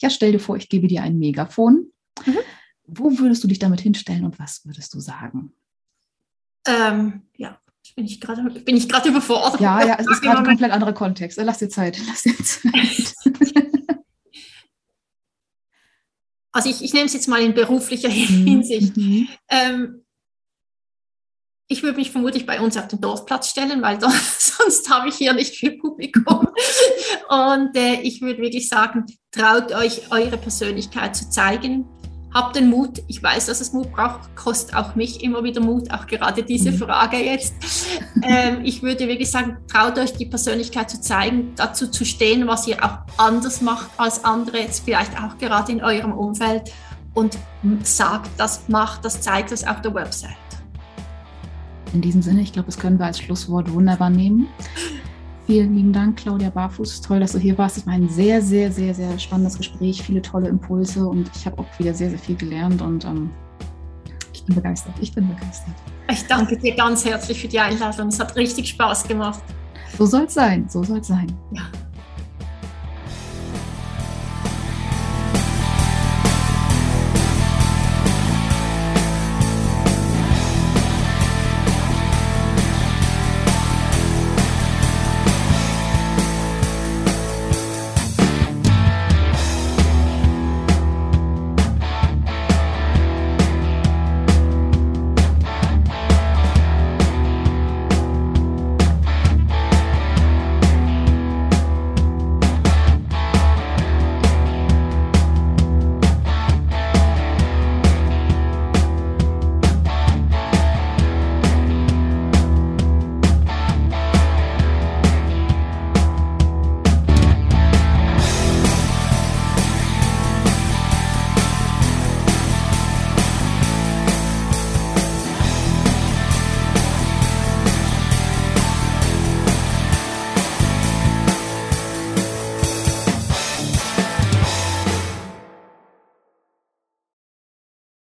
[0.01, 1.93] ja, stell dir vor, ich gebe dir ein Megafon.
[2.27, 2.39] Mhm.
[2.85, 5.53] Wo würdest du dich damit hinstellen und was würdest du sagen?
[6.67, 7.59] Ähm, ja,
[7.95, 9.61] bin ich gerade bin ich gerade überfordert.
[9.61, 11.39] Ja, ja, es ist gerade ein komplett anderer Kontext.
[11.41, 11.99] Lass dir Zeit.
[12.07, 13.15] Lass dir Zeit.
[16.53, 18.97] also ich, ich nehme es jetzt mal in beruflicher mhm, Hinsicht.
[18.97, 19.29] Mhm.
[19.49, 20.05] Ähm,
[21.69, 24.01] ich würde mich vermutlich bei uns auf den Dorfplatz stellen, weil
[24.39, 26.49] sonst habe ich hier nicht viel Publikum.
[27.29, 31.87] Und äh, ich würde wirklich sagen, traut euch, eure Persönlichkeit zu zeigen.
[32.33, 33.03] Habt den Mut.
[33.07, 36.73] Ich weiß, dass es Mut braucht, kostet auch mich immer wieder Mut, auch gerade diese
[36.73, 36.79] mhm.
[36.79, 37.55] Frage jetzt.
[38.23, 42.67] Ähm, ich würde wirklich sagen, traut euch, die Persönlichkeit zu zeigen, dazu zu stehen, was
[42.67, 46.71] ihr auch anders macht als andere, jetzt vielleicht auch gerade in eurem Umfeld.
[47.15, 47.37] Und
[47.83, 50.48] sagt das, macht das, zeigt das auf der Website.
[51.93, 54.49] In diesem Sinne, ich glaube, das können wir als Schlusswort wunderbar nehmen.
[55.47, 57.01] Vielen lieben Dank, Claudia Barfuß.
[57.01, 57.79] Toll, dass du hier warst.
[57.79, 61.59] Es war ein sehr, sehr, sehr, sehr spannendes Gespräch, viele tolle Impulse und ich habe
[61.59, 63.31] auch wieder sehr, sehr viel gelernt und ähm,
[64.33, 64.95] ich bin begeistert.
[65.01, 65.75] Ich bin begeistert.
[66.11, 68.09] Ich danke dir ganz herzlich für die Einladung.
[68.09, 69.43] Es hat richtig Spaß gemacht.
[69.97, 70.69] So soll es sein.
[70.69, 71.33] So soll es sein.
[71.53, 71.63] Ja.